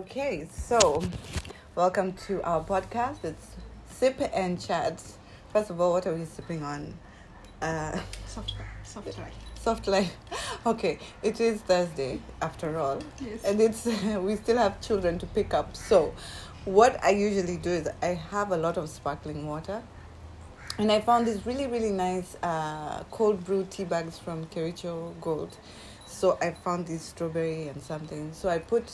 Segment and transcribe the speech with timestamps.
[0.00, 1.02] Okay, so
[1.74, 3.22] welcome to our podcast.
[3.24, 3.46] It's
[3.90, 5.02] Sip and Chat.
[5.52, 6.94] First of all, what are we sipping on?
[7.60, 9.34] Uh, Soft, soft life.
[9.60, 10.14] soft life.
[10.66, 13.44] Okay, it is Thursday after all, Yes.
[13.44, 13.84] and it's
[14.26, 15.76] we still have children to pick up.
[15.76, 16.14] So,
[16.64, 19.82] what I usually do is I have a lot of sparkling water,
[20.78, 25.56] and I found these really really nice uh, cold brew tea bags from Kericho Gold.
[26.06, 28.32] So I found these strawberry and something.
[28.32, 28.90] So I put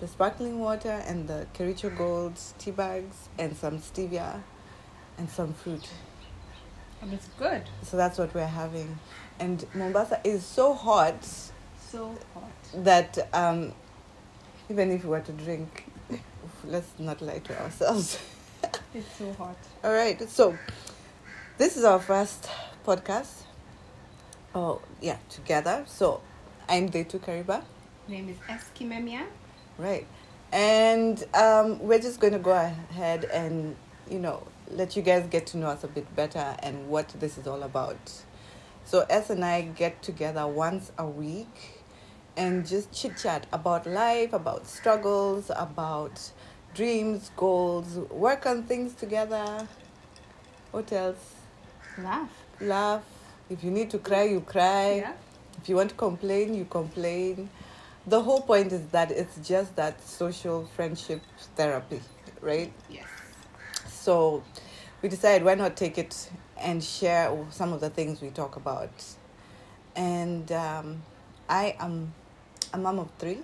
[0.00, 4.42] the sparkling water and the Kericho Gold tea bags and some stevia
[5.18, 5.88] and some fruit.
[7.02, 7.62] and it's good.
[7.82, 8.98] So that's what we're having.
[9.38, 11.24] And Mombasa is so hot
[11.90, 12.50] So hot.
[12.84, 13.72] that um,
[14.70, 15.86] even if we were to drink,
[16.64, 18.18] let's not lie to ourselves.
[18.94, 19.56] It's so hot.
[19.84, 20.56] All right, so
[21.58, 22.48] this is our first
[22.86, 23.42] podcast.
[24.54, 25.84] Oh, yeah, together.
[25.86, 26.22] So
[26.68, 27.62] I'm Detu Kariba,
[28.08, 29.24] My Name is Eskimemia.
[29.78, 30.06] Right?
[30.52, 33.76] And um, we're just going to go ahead and,
[34.08, 37.38] you know, let you guys get to know us a bit better and what this
[37.38, 37.96] is all about.
[38.84, 41.82] So S and I get together once a week
[42.36, 46.30] and just chit chat about life, about struggles, about
[46.74, 49.66] dreams, goals, work on things together.
[50.70, 51.34] What else?
[51.98, 52.30] Laugh.
[52.60, 53.02] Laugh.
[53.48, 54.96] If you need to cry, you cry.
[54.96, 55.12] Yeah.
[55.60, 57.48] If you want to complain, you complain.
[58.06, 61.22] The whole point is that it's just that social friendship
[61.56, 62.00] therapy,
[62.40, 62.72] right?
[62.88, 63.04] Yes.
[63.88, 64.44] So
[65.02, 68.90] we decided why not take it and share some of the things we talk about.
[69.96, 71.02] And um,
[71.48, 72.14] I am
[72.72, 73.40] a mom of three,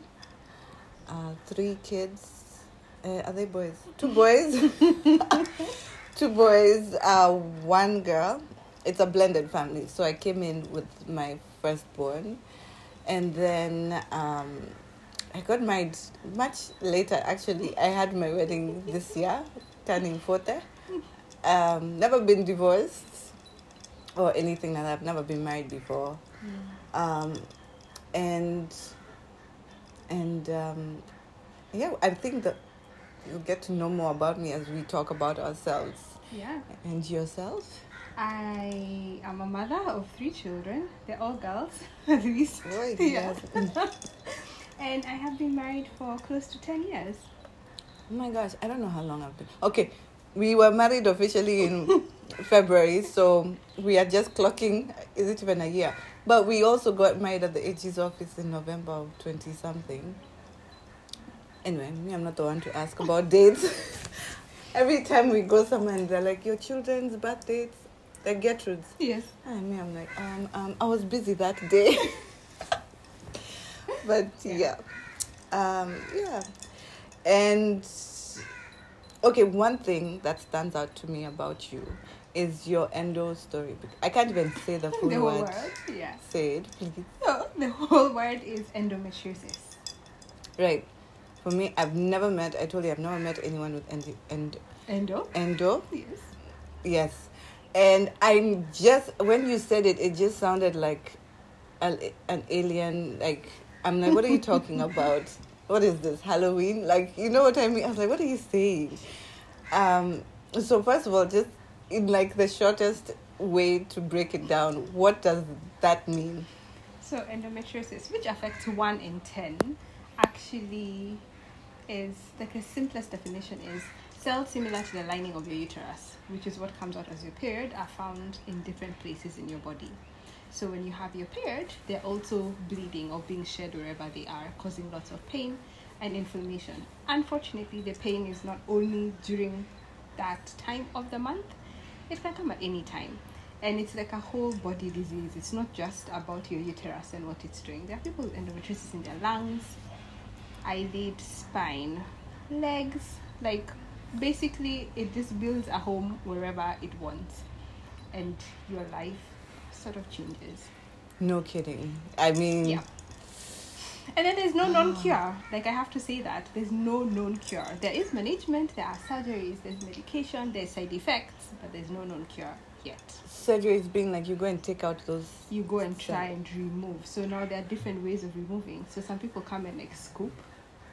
[1.08, 2.60] uh, three kids.
[3.04, 3.74] Uh, are they boys?
[3.98, 4.54] Two boys.
[6.14, 8.42] Two boys, uh, one girl.
[8.84, 9.86] It's a blended family.
[9.88, 12.38] So I came in with my firstborn.
[13.06, 14.62] And then um,
[15.34, 15.96] I got married
[16.36, 17.76] much later, actually.
[17.76, 19.42] I had my wedding this year,
[19.86, 20.52] turning 40.
[21.44, 23.32] Um, never been divorced
[24.16, 24.92] or anything like that.
[24.92, 26.18] I've never been married before.
[26.94, 27.34] Um,
[28.14, 28.72] and
[30.10, 31.02] and um,
[31.72, 32.56] yeah, I think that
[33.28, 35.98] you'll get to know more about me as we talk about ourselves
[36.30, 36.60] Yeah.
[36.84, 37.81] and yourself.
[38.16, 40.88] I am a mother of three children.
[41.06, 41.72] They're all girls,
[42.08, 42.62] at least.
[42.66, 42.94] Yeah.
[42.98, 43.38] yes.
[44.78, 47.14] And I have been married for close to 10 years.
[48.10, 49.46] Oh my gosh, I don't know how long I've been.
[49.62, 49.90] Okay,
[50.34, 52.02] we were married officially in
[52.44, 54.92] February, so we are just clocking.
[55.14, 55.94] Is it even a year?
[56.26, 60.14] But we also got married at the AG's office in November of twenty something.
[61.64, 63.64] Anyway, me, I'm not the one to ask about dates.
[64.74, 67.76] Every time we go somewhere, and they're like, "Your children's birth dates."
[68.24, 68.86] Like Gertrude's.
[68.98, 69.24] Yes.
[69.44, 71.96] And me, I'm like, um, um, I was busy that day.
[74.06, 74.76] but yeah.
[75.50, 76.42] Um, yeah.
[77.26, 77.86] And
[79.24, 81.86] okay, one thing that stands out to me about you
[82.34, 83.76] is your endo story.
[84.02, 85.42] I can't even say the full the whole word.
[85.42, 85.72] word.
[85.94, 86.14] Yeah.
[86.30, 87.04] Say it, please.
[87.22, 89.58] So the whole word is endometriosis.
[90.58, 90.86] Right.
[91.42, 92.54] For me, I've never met.
[92.60, 93.84] I told you, I've never met anyone with.
[94.30, 94.60] Endo.
[94.88, 95.28] Endo?
[95.34, 95.82] endo.
[95.92, 96.06] Yes.
[96.84, 97.28] Yes.
[97.74, 101.12] And I'm just when you said it, it just sounded like
[101.80, 103.18] an, an alien.
[103.18, 103.48] Like
[103.84, 105.30] I'm like, what are you talking about?
[105.68, 106.86] What is this Halloween?
[106.86, 107.84] Like you know what I mean?
[107.84, 108.98] I was like, what are you saying?
[109.72, 110.22] Um.
[110.60, 111.48] So first of all, just
[111.88, 115.44] in like the shortest way to break it down, what does
[115.80, 116.44] that mean?
[117.00, 119.76] So endometriosis, which affects one in ten,
[120.18, 121.18] actually
[121.88, 123.82] is like the simplest definition is
[124.22, 127.32] cells similar to the lining of your uterus, which is what comes out as your
[127.32, 129.90] period, are found in different places in your body.
[130.48, 134.54] So when you have your period, they're also bleeding or being shed wherever they are,
[134.58, 135.58] causing lots of pain
[136.00, 136.86] and inflammation.
[137.08, 139.66] Unfortunately, the pain is not only during
[140.18, 141.46] that time of the month,
[142.08, 143.18] it can come at any time.
[143.60, 145.32] And it's like a whole body disease.
[145.34, 147.86] It's not just about your uterus and what it's doing.
[147.86, 149.64] There are people with endometriosis in their lungs,
[150.64, 152.04] eyelid, spine,
[152.50, 153.16] legs.
[153.40, 153.72] Like
[154.18, 157.42] basically, it just builds a home wherever it wants,
[158.12, 158.36] and
[158.68, 159.16] your life
[159.70, 160.68] sort of changes.
[161.20, 161.94] No kidding.
[162.18, 162.82] I mean, Yeah.
[164.16, 165.34] And then there's no known cure.
[165.52, 167.66] Like I have to say that there's no known cure.
[167.80, 172.26] There is management, there are surgeries, there's medication, there's side effects, but there's no known
[172.26, 172.54] cure
[172.84, 173.00] yet.
[173.26, 175.28] surgery is being like you go and take out those.
[175.50, 177.06] You go and try and remove.
[177.06, 178.84] So now there are different ways of removing.
[178.90, 180.32] So some people come and like scoop,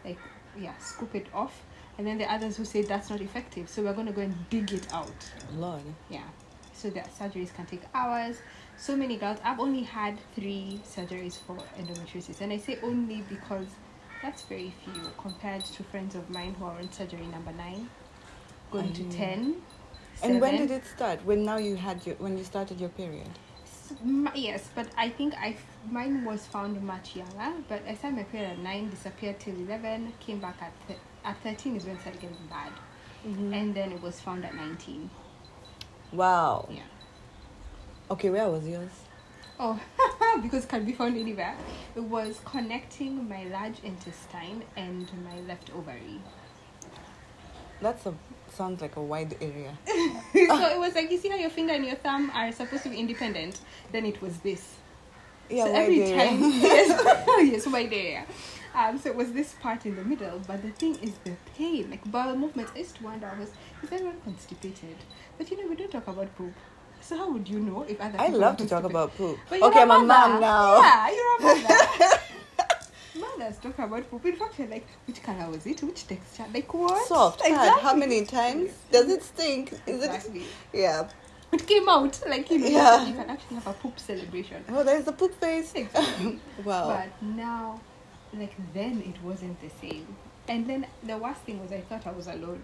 [0.06, 0.20] like
[0.58, 1.62] yeah, scoop it off,
[2.00, 3.68] and then the others who say that's not effective.
[3.68, 5.12] So we're gonna go and dig it out.
[5.54, 5.84] Lord.
[6.10, 6.24] Yeah.
[6.72, 8.38] So the surgeries can take hours.
[8.78, 9.38] So many girls.
[9.44, 13.68] I've only had three surgeries for endometriosis, and I say only because
[14.22, 17.90] That's very few compared to friends of mine who are on surgery number nine,
[18.70, 19.16] going to Mm.
[19.18, 19.62] 10.
[20.22, 21.24] And when did it start?
[21.26, 23.30] When now you had your when you started your period?
[24.36, 25.56] Yes, but I think I
[25.90, 27.50] mine was found much younger.
[27.70, 30.74] But I started my period at nine, disappeared till eleven, came back at
[31.30, 32.72] at thirteen is when it started getting bad,
[33.28, 33.54] Mm-hmm.
[33.54, 35.10] and then it was found at nineteen.
[36.12, 36.68] Wow.
[36.72, 36.82] Yeah.
[38.12, 38.90] Okay, where was yours?
[39.60, 39.80] Oh,
[40.42, 41.54] because it can be found anywhere.
[41.96, 46.20] It was connecting my large intestine and my left ovary.
[47.82, 48.14] That's a
[48.52, 49.78] sounds like a wide area.
[49.86, 49.94] so
[50.34, 52.98] it was like you see how your finger and your thumb are supposed to be
[52.98, 53.60] independent.
[53.92, 54.76] Then it was this.
[55.50, 56.30] Yeah, so every area.
[56.30, 58.26] time, yes, yes, wide area.
[58.76, 61.90] Um, so it was this part in the middle, but the thing is the pain,
[61.90, 62.72] like bowel movements.
[62.76, 63.50] I used to wonder, was
[63.84, 64.96] is everyone constipated?
[65.38, 66.54] But you know, we don't talk about poop.
[67.02, 69.40] So how would you know if other I love to talk about poop.
[69.52, 70.82] Okay, I'm a mom now.
[70.82, 72.16] Yeah, you're a mother.
[73.20, 74.26] Mothers talk about poop.
[74.26, 75.82] In fact, you're like, which color was it?
[75.82, 76.46] Which texture?
[76.54, 77.08] Like what?
[77.08, 77.82] Soft, hard.
[77.82, 78.72] How many times?
[78.92, 79.74] Does it stink?
[79.88, 80.42] Is Exactly.
[80.42, 80.46] it?
[80.74, 81.10] Yeah.
[81.52, 82.68] It came out like you know.
[82.68, 83.08] Yeah.
[83.08, 84.64] You can actually have a poop celebration.
[84.70, 85.74] Oh, there's the poop face.
[85.74, 86.40] Exactly.
[86.64, 86.88] wow.
[86.90, 87.80] But now,
[88.34, 90.08] like then, it wasn't the same.
[90.48, 92.62] And then the worst thing was I thought I was alone.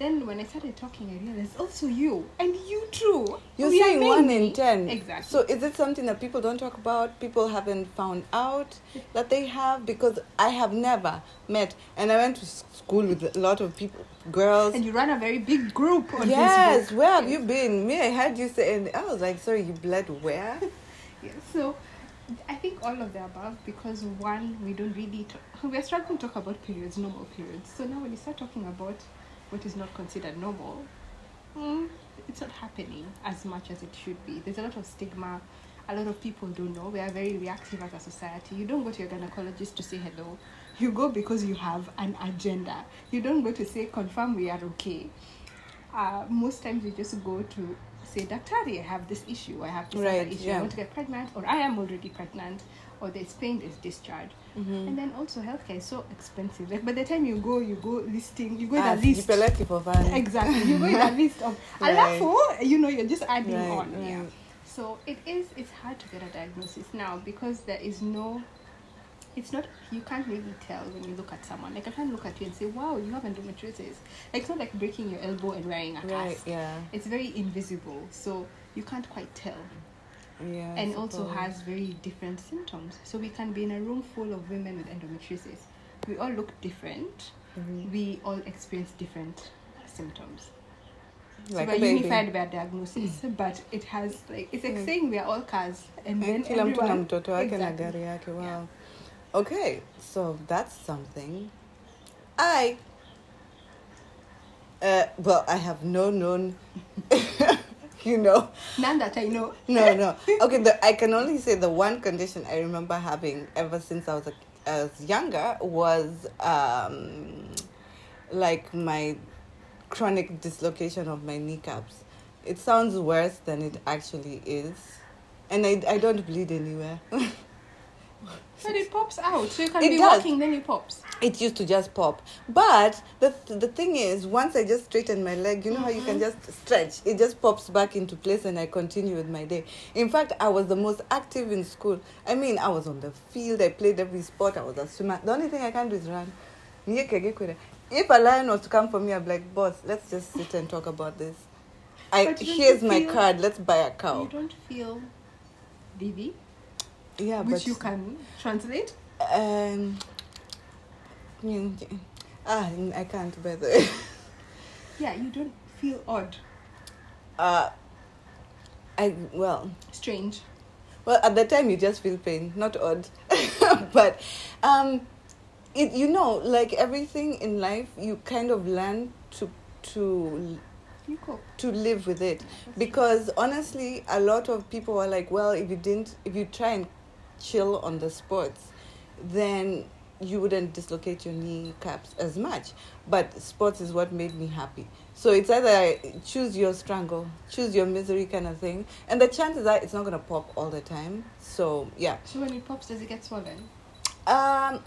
[0.00, 3.38] Then when I started talking, I realized oh, also you and you too.
[3.58, 4.88] You're We saying one in ten.
[4.88, 5.28] Exactly.
[5.28, 7.20] So is it something that people don't talk about?
[7.20, 8.78] People haven't found out
[9.12, 13.38] that they have because I have never met, and I went to school with a
[13.38, 14.74] lot of people, girls.
[14.74, 16.96] and you run a very big group on yes, Facebook.
[16.96, 17.86] where have you been?
[17.86, 20.58] Me, I heard you say, and I was like, sorry, you bled where?
[21.22, 21.34] yes.
[21.52, 21.76] so
[22.48, 26.26] I think all of the above because one, we don't really talk, we're struggling to
[26.26, 27.72] talk about periods, normal periods.
[27.76, 28.96] So now when you start talking about
[29.50, 30.84] what is not considered normal,
[31.56, 31.88] mm,
[32.28, 34.40] it's not happening as much as it should be.
[34.44, 35.40] There's a lot of stigma.
[35.88, 36.88] A lot of people don't know.
[36.88, 38.54] We are very reactive as a society.
[38.54, 40.38] You don't go to your gynecologist to say hello.
[40.78, 42.84] You go because you have an agenda.
[43.10, 45.10] You don't go to say confirm we are okay.
[45.92, 47.76] Uh, most times you just go to
[48.10, 50.58] say, Daktari, I have this issue, I have this Right, issue, yeah.
[50.58, 52.62] I want to get pregnant, or I am already pregnant,
[53.00, 54.30] or there's pain, there's discharge.
[54.58, 54.88] Mm-hmm.
[54.88, 56.70] And then also healthcare is so expensive.
[56.70, 59.28] Like by the time you go, you go listing, you go Ah, in a list.
[59.28, 60.04] jipeleke for fun.
[60.12, 60.62] Exactly.
[60.70, 61.96] You go in a list of Right.
[61.96, 63.92] alafu, you know, you're just adding Right, on.
[63.94, 64.10] right.
[64.10, 64.22] Yeah.
[64.64, 68.40] So it is it's hard to get a diagnosis now because there is no
[69.36, 71.74] it's not you can't really tell when you look at someone.
[71.74, 73.94] Like I can't look at you and say, Wow, you have endometriosis.
[74.32, 76.46] Like it's not like breaking your elbow and wearing a Right, cast.
[76.46, 76.78] yeah.
[76.92, 79.58] It's very invisible, so you can't quite tell.
[80.40, 80.74] Yeah.
[80.74, 82.98] I and also has very different symptoms.
[83.04, 85.58] So we can be in a room full of women with endometriosis.
[86.08, 87.32] We all look different.
[87.58, 87.90] Mhm.
[87.92, 89.50] We all experience different
[89.86, 90.50] symptoms.
[91.50, 94.84] like so we're unified by a diagnosis, but it has like it's like Mm.
[94.84, 97.68] saying we are all cars, and then And kila mtu na everyone- mtoto wake na
[97.70, 98.32] Exactly.
[98.34, 98.64] wow Yeah.
[99.34, 101.50] Okay so that's something.
[102.38, 102.78] I
[104.82, 106.56] uh, well i have no known
[108.02, 108.48] you know.
[108.78, 109.54] None that I know.
[109.68, 110.16] no no.
[110.40, 114.14] Okay the, i can only say the one condition i remember having ever since i
[114.14, 114.32] was a,
[114.66, 117.50] I was younger was um
[118.32, 119.16] like my
[119.90, 122.04] chronic dislocation of my kneecaps.
[122.46, 124.72] It sounds worse than it actually is.
[125.50, 127.00] And i, I don't bleed anywhere
[128.62, 130.18] But it pops out, so you can It be does.
[130.18, 131.02] walking, then it pops.
[131.22, 132.20] it used to just pop.
[132.48, 136.02] But the the thing is once i just straighten my leg you know how you
[136.02, 136.40] can mm-hmm.
[136.42, 137.00] just stretch?
[137.06, 139.64] It just pops back into place and i continue with my day.
[139.94, 142.00] In fact i was the most active in school.
[142.26, 143.62] I mean i was on the field.
[143.62, 144.56] I played every sport.
[144.58, 145.20] I was a swimmer.
[145.24, 146.30] The only thing i can do is run.
[146.86, 150.54] If a lion was to come for me i'd be like boss let's just sit
[150.54, 151.36] and talk about this.
[152.12, 153.40] I here's my feel- card.
[153.40, 154.22] Let's buy a cow.
[154.22, 155.00] You don't feel
[156.00, 156.32] DV,
[157.20, 158.94] yeah which but you can translate.
[159.32, 159.98] um
[162.46, 163.88] ah i can't by the way.
[165.00, 166.36] Yeah, you don't feel odd,
[167.38, 167.70] Uh,
[168.98, 170.40] I well, strange.
[171.06, 173.08] well at the time you just feel pain, not odd,
[173.94, 174.20] but
[174.62, 175.00] um,
[175.74, 179.48] it you know like everything in life you kind of learn to
[179.94, 180.58] to
[181.56, 182.44] to live with it.
[182.76, 186.72] Because honestly a lot of people are like well if you didn't if you try
[186.72, 186.86] and
[187.40, 188.72] chill on the sports
[189.22, 189.84] then
[190.22, 192.72] you wouldn't dislocate your kneecaps as much.
[193.08, 194.86] But sports is what made me happy.
[195.14, 198.84] So it's either choose your strangle choose your misery kind of thing.
[199.08, 201.24] And the chances are it's not going to pop all the time.
[201.40, 202.18] So yeah.
[202.24, 203.68] So when it pops, does it get swollen?
[204.26, 204.82] um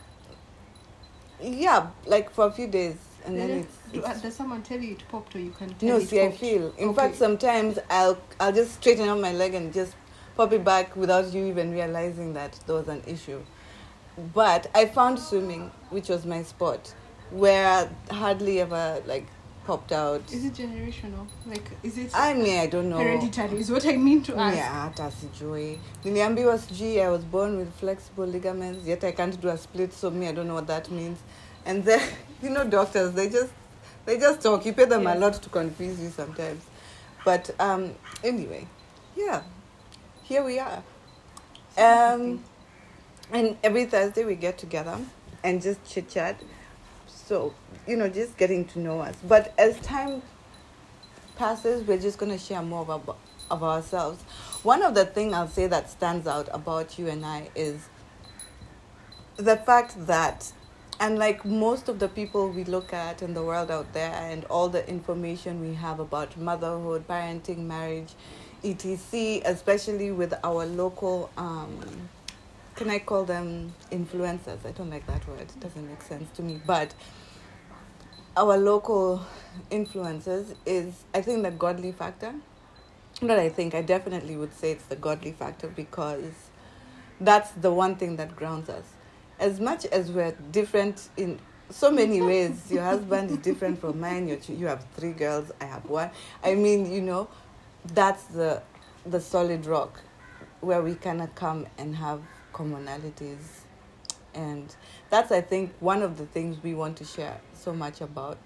[1.42, 2.96] yeah like for a few days
[3.26, 5.90] and then it's, it's uh, does someone tell you it popped, or you can tell
[5.90, 6.74] No, it see, I feel.
[6.78, 6.96] In Okay.
[6.96, 9.96] fact, sometimes I'll I'll just straighten up my leg and just
[10.36, 13.42] pop back without you even realizing that there was an issue.
[14.34, 16.94] but I found swimming, which was my sport,
[17.32, 19.26] where I hardly ever like
[19.66, 20.22] popped out.
[20.32, 21.26] Is it generational?
[21.48, 22.98] Like, is it I mean, I don't know.
[22.98, 23.58] hereditary?
[23.58, 24.58] Is what I mean to ask.
[24.58, 25.80] Yeah, hata sijui.
[26.06, 30.12] Niliambiwa sijui I was born with flexible ligaments, yet I can't do a split, so
[30.12, 31.18] me, I don't know what that means.
[31.66, 32.02] And then,
[32.44, 33.52] you know, doctors, they just,
[34.06, 34.66] they just talk.
[34.66, 36.62] You pay them a lot to confuse you sometimes.
[37.26, 38.68] But um, anyway,
[39.16, 39.44] yeah,
[40.24, 40.84] here we are.
[41.78, 42.44] Um,
[43.32, 44.98] and every Thursday we get together
[45.44, 46.42] and just chit chat.
[47.08, 47.54] So,
[47.88, 49.16] you know, just getting to know us.
[49.28, 50.22] But as time
[51.36, 53.16] passes, we're just going to share more our,
[53.52, 54.22] of ourselves.
[54.64, 57.90] One of the things I'll say that stands out about you and I is
[59.36, 60.54] the fact that,
[61.00, 64.70] unlike most of the people we look at in the world out there and all
[64.70, 68.14] the information we have about motherhood, parenting, marriage,
[68.64, 71.80] etc., especially with our local, um,
[72.76, 74.66] can I call them influencers?
[74.66, 76.62] I don't like that word, it doesn't make sense to me.
[76.66, 76.94] But
[78.36, 79.26] our local
[79.70, 82.34] influencers is, I think, the godly factor.
[83.22, 86.34] Not I think, I definitely would say it's the godly factor because
[87.22, 88.86] that's the one thing that grounds us.
[89.40, 91.40] As much as we're different in
[91.70, 94.28] so many ways, your husband is different from mine.
[94.48, 96.10] You have three girls, I have one.
[96.44, 97.28] I mean, you know,
[97.86, 98.62] that's the
[99.06, 100.02] the solid rock
[100.62, 102.22] where we kind of come and have
[102.54, 103.62] commonalities,
[104.34, 104.76] and
[105.10, 108.38] that's I think one of the things we want to share so much about.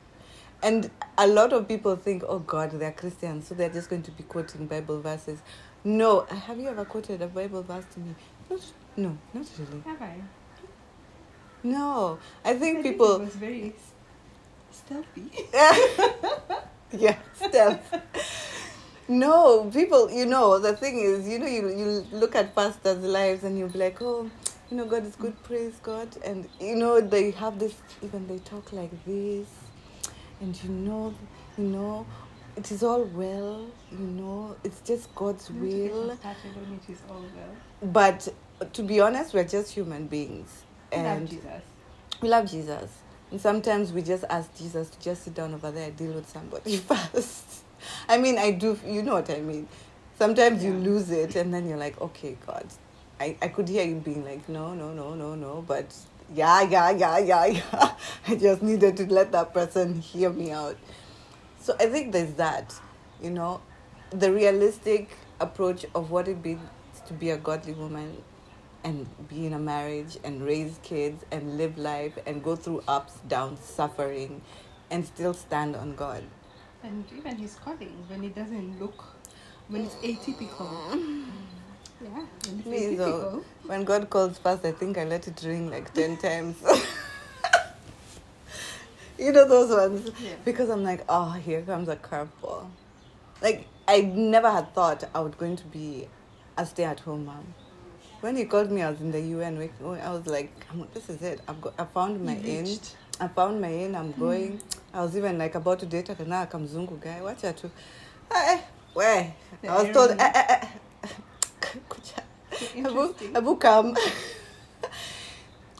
[0.63, 0.89] And
[1.19, 4.23] a lot of people think, oh God, they're Christians, so they're just going to be
[4.23, 5.39] quoting Bible verses.
[5.83, 8.15] No, have you ever quoted a Bible verse to me?
[8.49, 8.59] Not,
[8.97, 9.81] no, not really.
[9.85, 10.15] Have I?
[11.63, 13.15] No, I think I people.
[13.17, 13.75] it was very
[14.71, 15.31] stealthy.
[16.91, 17.93] yeah, stealth.
[19.07, 23.43] No, people, you know, the thing is, you know, you, you look at pastors' lives
[23.43, 24.29] and you'll be like, oh,
[24.69, 26.09] you know, God is good, praise God.
[26.25, 27.73] And, you know, they have this,
[28.03, 29.47] even they talk like this.
[30.41, 31.13] And, you know,
[31.57, 32.05] you know,
[32.57, 36.11] it is all well, you know, it's just God's Not will.
[36.11, 37.91] us started on it is all well.
[37.93, 38.27] But
[38.73, 40.63] to be honest, we're just human beings.
[40.91, 41.63] And We love Jesus.
[42.21, 42.91] we love Jesus.
[43.31, 46.27] And sometimes we just ask Jesus to just sit down over there and deal with
[46.29, 46.77] somebody
[47.13, 47.63] first.
[48.09, 49.67] I mean, I do, you know what I mean.
[50.17, 52.65] Sometimes you lose it and then you're like, okay, God.
[53.19, 55.63] I, I could hear you being like, no, no, no, no, no.
[55.67, 55.95] But
[56.33, 57.91] yeah, yeah, yeah, yeah, yeah.
[58.27, 60.77] I just needed to let that person hear me out.
[61.59, 62.73] So I think there's that,
[63.21, 63.61] you know,
[64.11, 66.61] the realistic approach of what it means
[67.07, 68.17] to be a godly woman
[68.83, 73.15] and be in a marriage and raise kids and live life and go through ups,
[73.27, 74.41] downs, suffering,
[74.89, 76.23] and still stand on God.
[76.83, 79.03] And even his calling, when it doesn't look,
[79.67, 80.69] when it's atypical.
[80.91, 81.25] Mm.
[82.01, 83.43] Yeah, when it's atypical.
[83.65, 86.57] when God calls first, I think I let it ring like 10 times.
[89.17, 90.11] you know those ones?
[90.21, 90.35] Yeah.
[90.45, 92.67] Because I'm like, oh, here comes a curveball.
[93.41, 96.07] Like, I never had thought I was going to be
[96.57, 97.53] a stay at home mom.
[98.21, 99.57] When he called me, I was in the UN.
[99.57, 100.51] I was like,
[100.93, 101.41] this is it.
[101.47, 102.95] I've got, I found my reached.
[103.19, 103.95] I found my in.
[103.95, 104.61] I'm going.
[104.93, 107.21] I was even like about to date a kana kamzungu guy.
[107.21, 107.71] Watch you to.
[108.31, 108.59] Eh,
[108.93, 109.33] where?
[109.67, 110.11] I was told.
[110.11, 110.67] Eh, eh, eh.
[112.85, 113.13] Abu.
[113.35, 113.95] Abu come.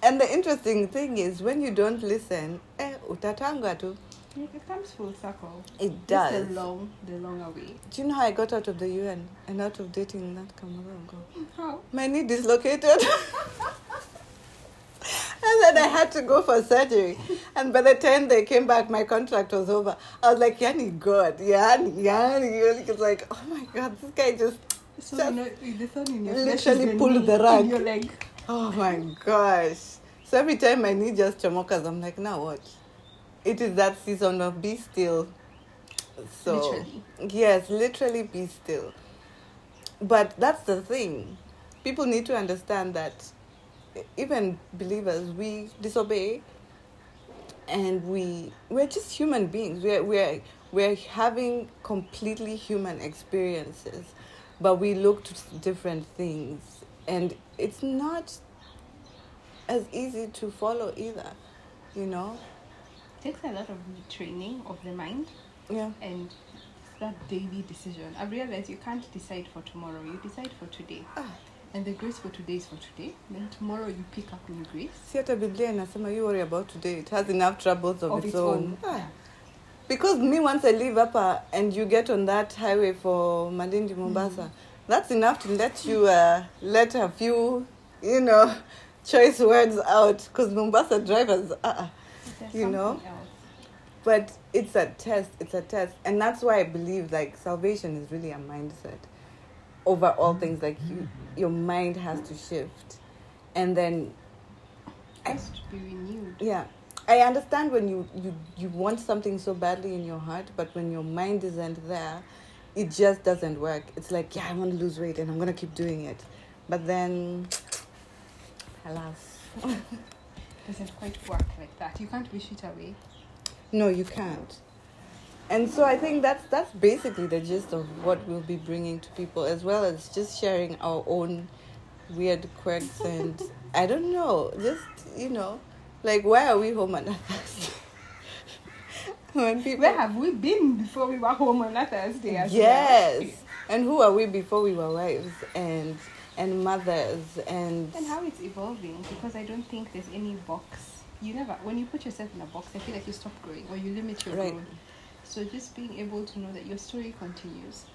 [0.04, 3.96] and the interesting thing is when you don't listen, eh, utatanga tu.
[4.36, 5.64] It comes full circle.
[5.80, 6.48] It does.
[6.48, 7.74] the long, the longer way.
[7.90, 10.56] Do you know how I got out of the UN and out of dating that
[10.56, 11.08] Cameroon?
[11.56, 11.80] How?
[11.92, 13.02] My knee dislocated.
[15.44, 17.18] and then I had to go for surgery.
[17.56, 19.96] And by the time they came back, my contract was over.
[20.22, 22.88] I was like, Yani, God, Yani, Yani.
[22.88, 24.58] It's like, oh my God, this guy just,
[25.00, 27.68] So Just you know, the thorn in your literally pulled the rug.
[27.70, 28.12] Your leg.
[28.50, 29.98] oh my gosh.
[30.26, 32.60] So every time my knee just chomokas, I'm like, now what?
[33.46, 35.28] It is that season of be still.
[36.44, 37.04] So, Literally.
[37.30, 38.94] yes, literally be still.
[40.02, 41.38] But that's the thing.
[41.84, 43.32] People need to understand that
[44.18, 46.42] even believers, we disobey
[47.68, 49.84] and we we're just human beings.
[49.84, 54.06] We're we're we're having completely human experiences,
[54.60, 58.38] but we look to different things, and it's not
[59.68, 61.32] as easy to follow either.
[61.96, 62.38] You know,
[63.20, 63.78] it takes a lot of
[64.10, 65.28] training of the mind
[65.70, 65.92] yeah.
[66.02, 66.34] and
[67.00, 68.16] that daily decision.
[68.18, 70.02] I realize you can't decide for tomorrow.
[70.04, 71.04] You decide for today.
[71.16, 71.32] Ah.
[71.78, 73.14] And the grace for today is for today.
[73.30, 74.90] Then tomorrow you pick up new grace.
[75.12, 76.94] Si hata Biblia inasema you worry about today.
[77.00, 78.58] It has enough troubles of, Of its, its own.
[78.58, 78.78] own.
[78.84, 79.02] Ah.
[79.88, 84.50] Because me, once I leave Upper and you get on that highway for Malindi, Mombasa,
[84.88, 87.68] that's enough to let you uh, let a few,
[88.02, 88.56] you know,
[89.06, 91.88] choice words out because Mombasa drivers, uh,
[92.56, 92.90] You know?
[93.06, 93.28] else.
[94.04, 95.30] but it's a test.
[95.40, 98.98] It's a test, and that's why I believe like salvation is really a mindset
[99.88, 100.62] over all things.
[100.62, 102.98] Like you, your mind has to shift,
[103.56, 104.14] and then
[105.24, 106.36] Has to be renewed.
[106.40, 106.66] yeah.
[107.10, 110.92] I understand when you, you, you want something so badly in your heart, but when
[110.92, 112.22] your mind isn't there,
[112.76, 113.84] it just doesn't work.
[113.96, 116.22] It's like, yeah, I want to lose weight and I'm going to keep doing it.
[116.68, 117.48] But then,
[118.86, 119.38] alas.
[120.68, 121.98] Doesn't quite work like that.
[122.02, 122.94] You can't wish it away.
[123.72, 124.58] No, you can't.
[125.50, 129.10] And so I think that's that's basically the gist of what we'll be bringing to
[129.12, 131.48] people, as well as just sharing our own
[132.10, 133.42] weird quirks and
[133.74, 134.84] I don't know, just
[135.16, 135.60] you know,
[136.04, 137.74] like why are we home on Thursday?
[139.34, 143.22] when people Where have we been before we were home on a Thursday as yes,
[143.24, 143.32] well?
[143.70, 145.98] and who are we before we were wives and
[146.38, 150.94] and mothers and And how it's evolving because I don't think there's any box.
[151.22, 153.66] You never, when you put yourself in a box, I feel like you stop growing
[153.72, 154.52] or you limit your Right.
[154.54, 154.66] growth.
[155.28, 157.86] So just being able to know that your story continues.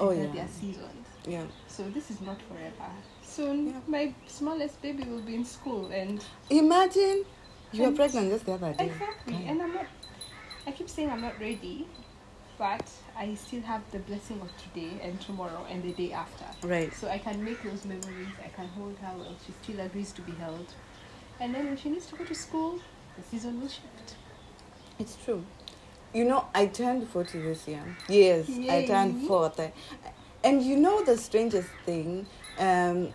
[0.00, 0.32] Oh, and Oh, that yeah.
[0.34, 1.06] there are seasons.
[1.26, 1.44] yeah.
[1.68, 2.90] So this is not forever.
[3.22, 3.80] Soon, Yeah.
[3.86, 7.24] my smallest baby will be in school, and Imagine
[7.72, 8.86] you were pregnant just the other day.
[8.86, 9.32] exactly.
[9.34, 9.50] Kind.
[9.50, 9.86] And I'm not.
[10.66, 11.86] I keep saying I'm not ready,
[12.56, 16.46] but I still have the blessing of today and tomorrow and the day after.
[16.66, 16.92] Right.
[16.94, 18.34] So I can make those memories.
[18.44, 19.36] I can hold her well.
[19.46, 20.66] She still agrees to be held.
[21.40, 22.80] And then when she needs to go to school,
[23.16, 24.16] the season will shift.
[24.98, 25.44] It's true.
[26.12, 27.82] You know, I turned 40 this year.
[28.08, 29.70] Yes, I turned 40.
[30.42, 32.26] And you know the strangest thing?
[32.58, 33.12] Um,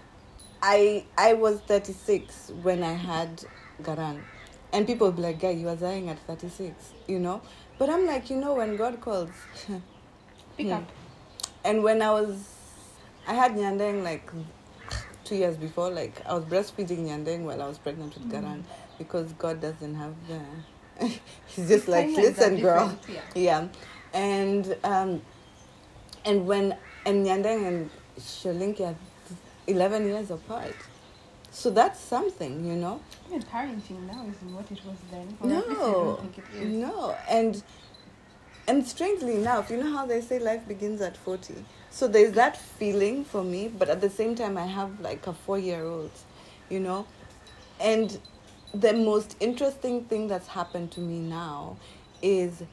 [0.62, 3.46] I I was 36 when I had
[3.82, 4.22] Garang.
[4.72, 7.42] And people would be like, guy, you were dying at 36, you know?
[7.78, 9.30] But I'm like, you know, when God calls.
[10.58, 10.74] Pick Hmm.
[10.74, 10.92] up.
[11.64, 12.46] and when I was,
[13.28, 14.30] I had Nyandeng like
[15.24, 18.64] two years before, like I was breastfeeding Nyandeng while I was pregnant with Garang
[19.00, 20.40] because God doesn't have the.
[21.48, 22.98] He's just like, listen, girl.
[23.07, 23.22] Yeah.
[23.35, 23.68] Yeah,
[24.13, 25.22] and um,
[26.25, 27.89] and when and Nyandeng and
[28.20, 28.96] Sholinki are
[29.68, 30.75] eleven years apart,
[31.51, 33.01] so that's something, you know.
[33.27, 35.37] Even parenting now isn't what it was then.
[35.39, 36.70] Or No, don't think it is.
[36.70, 37.63] no, and
[38.68, 41.66] and strangely enough, you know how they say life begins at forty.
[41.89, 45.33] So there's that feeling for me, but at the same time, I have like a
[45.33, 46.11] four-year-old,
[46.70, 47.05] you know,
[47.79, 48.20] and
[48.74, 51.77] the most interesting thing that's happened to me now
[52.22, 52.64] is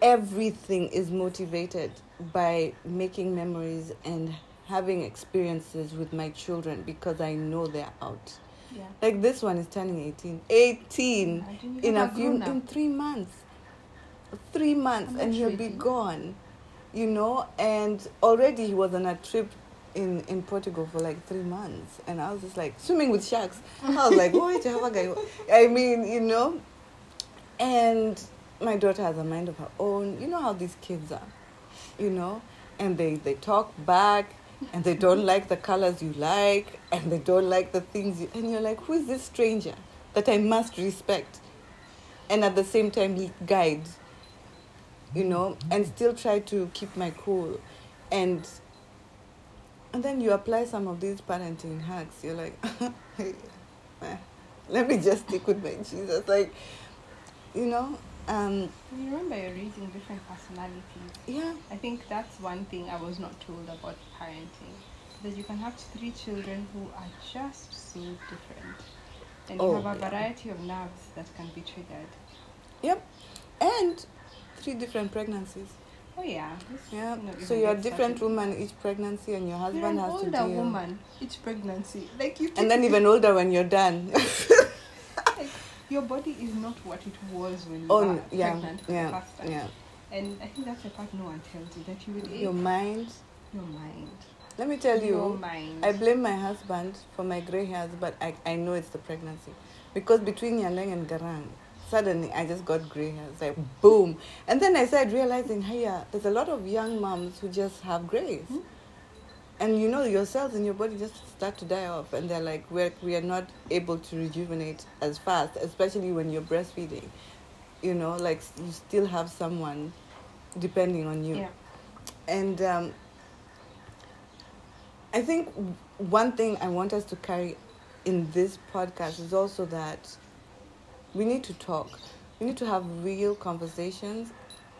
[0.00, 1.90] everything is motivated
[2.32, 4.34] by making memories and
[4.66, 8.38] having experiences with my children because I know they're out.
[8.74, 8.82] Yeah.
[9.02, 10.40] Like this one is turning 18.
[10.48, 13.32] 18 in a few in 3 months.
[14.52, 16.34] 3 months and he'll be gone.
[16.92, 19.50] You know, and already he was on a trip
[19.94, 23.60] in in Portugal for like 3 months and I was just like swimming with sharks.
[23.82, 25.14] I was like, "Why Jehovah guy?"
[25.52, 26.60] I mean, you know,
[27.58, 28.20] and
[28.60, 30.20] my daughter has a mind of her own.
[30.20, 31.28] You know how these kids are,
[31.98, 32.42] you know,
[32.78, 34.34] and they they talk back
[34.72, 38.30] and they don't like the colors you like and they don't like the things you,
[38.34, 39.74] and you're like, who is this stranger
[40.14, 41.40] that I must respect,
[42.30, 43.82] and at the same time guide,
[45.14, 47.60] you know, and still try to keep my cool,
[48.10, 48.46] and.
[49.94, 52.16] And then you apply some of these parenting hacks.
[52.24, 52.58] You're like,
[54.68, 56.26] let me just stick with my Jesus.
[56.26, 56.52] Like,
[57.54, 61.12] you know, um, You remember you're raising different personalities.
[61.28, 64.74] yeah, I think that's one thing I was not told about parenting.
[65.22, 68.76] That you can have three children who are just so different.
[69.48, 70.10] And you Oh, have a yeah.
[70.10, 72.08] variety of nerves that can be triggered.
[72.82, 73.00] yep,
[73.60, 74.04] and
[74.56, 75.68] three different pregnancies.
[76.16, 76.56] Oh yeah.
[76.92, 78.36] Yeah, so you're a different started.
[78.36, 80.48] woman each pregnancy, and your husband an has to older deal.
[80.48, 82.08] woman each pregnancy.
[82.18, 84.10] Like you And then even older when you're done.
[84.12, 85.50] like,
[85.88, 88.92] your body is not what it was when you oh, were yeah, pregnant for the
[88.92, 89.50] yeah, first time.
[89.50, 89.66] yeah.
[90.12, 93.08] And I think that's the part no one tells you that you will Your mind.
[93.52, 94.10] your mind.
[94.56, 95.84] Let me tell Your you, mind.
[95.84, 99.52] I blame my husband for my gray hairs, but I, I know it's the pregnancy.
[99.92, 101.46] Because between Nyandeng and Garang,
[101.88, 104.18] suddenly I just got gray hairs, like boom.
[104.48, 107.80] And then I started realizing, hey, yeah, there's a lot of young moms who just
[107.82, 108.42] have grays.
[108.42, 108.58] Hmm?
[109.60, 112.40] And you know, your cells in your body just start to die off, and they're
[112.40, 117.08] like, we're, we are not able to rejuvenate as fast, especially when you're breastfeeding.
[117.80, 119.92] You know, like you still have someone
[120.58, 121.36] depending on you.
[121.36, 121.48] Yeah.
[122.26, 122.94] And um,
[125.12, 125.52] I think
[125.98, 127.56] one thing I want us to carry
[128.04, 130.16] in this podcast is also that
[131.14, 131.98] we need to talk.
[132.40, 134.30] We need to have real conversations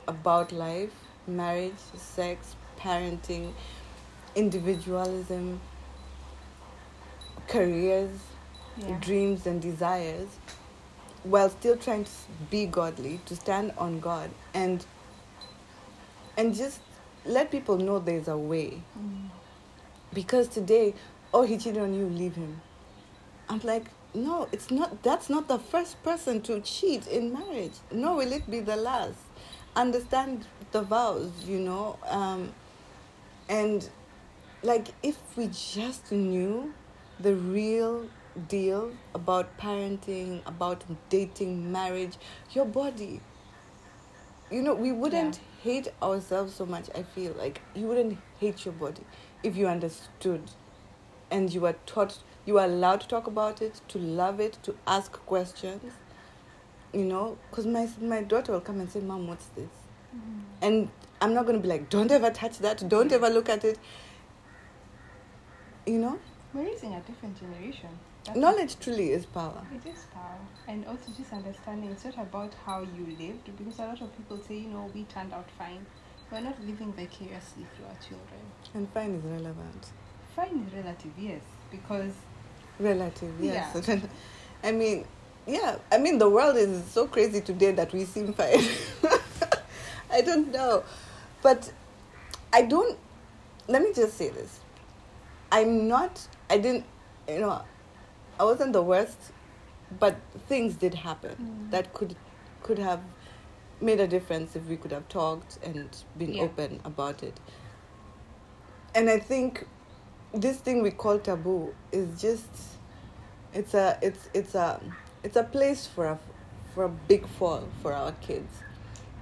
[0.09, 0.91] about life,
[1.27, 3.53] marriage, sex, parenting,
[4.35, 5.61] individualism,
[7.47, 8.11] careers,
[8.77, 8.99] Yeah.
[9.01, 10.29] dreams and desires
[11.23, 12.11] while still trying to
[12.51, 14.85] be godly to stand on god and
[16.37, 16.81] and just
[17.25, 19.31] let people know there's a way Mm.
[20.13, 20.93] because today
[21.33, 22.61] oh he cheated on you leave him
[23.49, 27.75] i'm like no it's not that's not the first person to cheat in marriage.
[27.93, 29.19] Nor will it be the last.
[29.77, 32.53] Understand the vows you know um,
[33.49, 33.89] and
[34.63, 36.73] like if we just knew
[37.21, 38.07] the real
[38.49, 42.17] deal about parenting about dating marriage
[42.53, 43.21] your body
[44.51, 47.33] you know we wouldn't hate ourselves so much i feel.
[47.33, 49.03] Like you wouldn't hate your body
[49.43, 50.43] if you understood
[51.31, 54.75] and you were taught you are allowed to talk about it to love it to
[54.87, 55.83] ask questions
[56.93, 59.69] you know because my my daughter will come and say mom what's this
[60.15, 60.43] Mm.
[60.63, 60.89] and
[61.21, 63.79] i'm not going to be like don't ever touch that don't ever look at it
[65.87, 66.19] you know
[66.53, 67.89] We're raising a different generation.
[68.25, 70.39] That's knowledge truly is power It is power.
[70.69, 74.39] And also just understanding it's not about how you lived because a lot of people
[74.39, 75.85] say, you know, we turned out fine.
[76.31, 78.41] We're not living vicariously through our children.
[78.75, 79.91] and fine is relevant
[80.37, 82.13] Fine is relative, yes, because
[82.79, 84.01] relative yes Yeah.
[84.65, 85.05] i mean
[85.47, 88.65] yeah i mean the world is so crazy today that we seem fine
[90.11, 90.83] i don't know
[91.43, 91.73] but
[92.53, 92.99] i don't
[93.69, 94.61] let me just say this
[95.53, 96.85] i'm not i didn't
[97.29, 97.63] you know
[98.41, 99.19] i wasn't the worst
[100.01, 100.17] but
[100.49, 101.71] things did happen Mm.
[101.71, 102.17] that could
[102.63, 103.01] could have
[103.81, 106.43] made a difference if we could have talked and been Yeah.
[106.43, 107.39] open about it
[108.95, 109.67] and i think
[110.35, 112.49] this thing we call taboo is just
[113.53, 114.81] it's a it's it's a
[115.23, 116.19] it's a place for a
[116.75, 118.53] for a big fall for our kids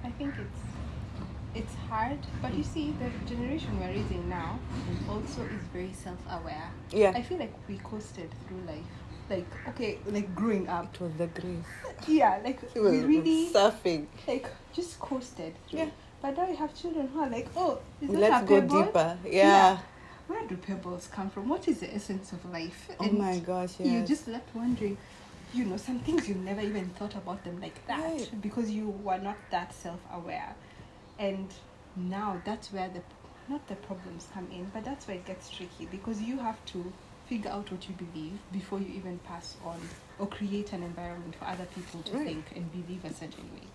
[0.03, 0.59] I think it's
[1.55, 2.17] it's hard.
[2.41, 4.59] But you see, the generation we're raising now
[5.09, 6.71] also is very self-aware.
[6.91, 8.93] yeah I feel like we coasted through life.
[9.29, 10.93] Like okay, like growing up.
[10.93, 15.79] it was the grace Yeah, like we really surfing like just coasted through.
[15.79, 15.89] Yeah.
[16.21, 19.17] But now you have children who are like, oh, is that let's a go deeper
[19.25, 19.31] yeah.
[19.31, 19.77] Yeah.
[20.27, 21.49] Where do pebbles come from?
[21.49, 22.89] What is the essence of life?
[22.99, 23.87] oh my gosh yes.
[23.93, 24.97] You just left wondering,
[25.53, 28.29] you know, some things you never even thought about them like that Right.
[28.41, 30.55] because you were not that self-aware,
[31.19, 31.47] and
[31.95, 33.01] now that's where the
[33.49, 36.93] not the problems come in, but that's where it gets tricky because you have to
[37.27, 39.79] figure out what you believe before you even pass on
[40.17, 42.25] or create an environment for other people to Right.
[42.25, 43.67] think and believe a certain way.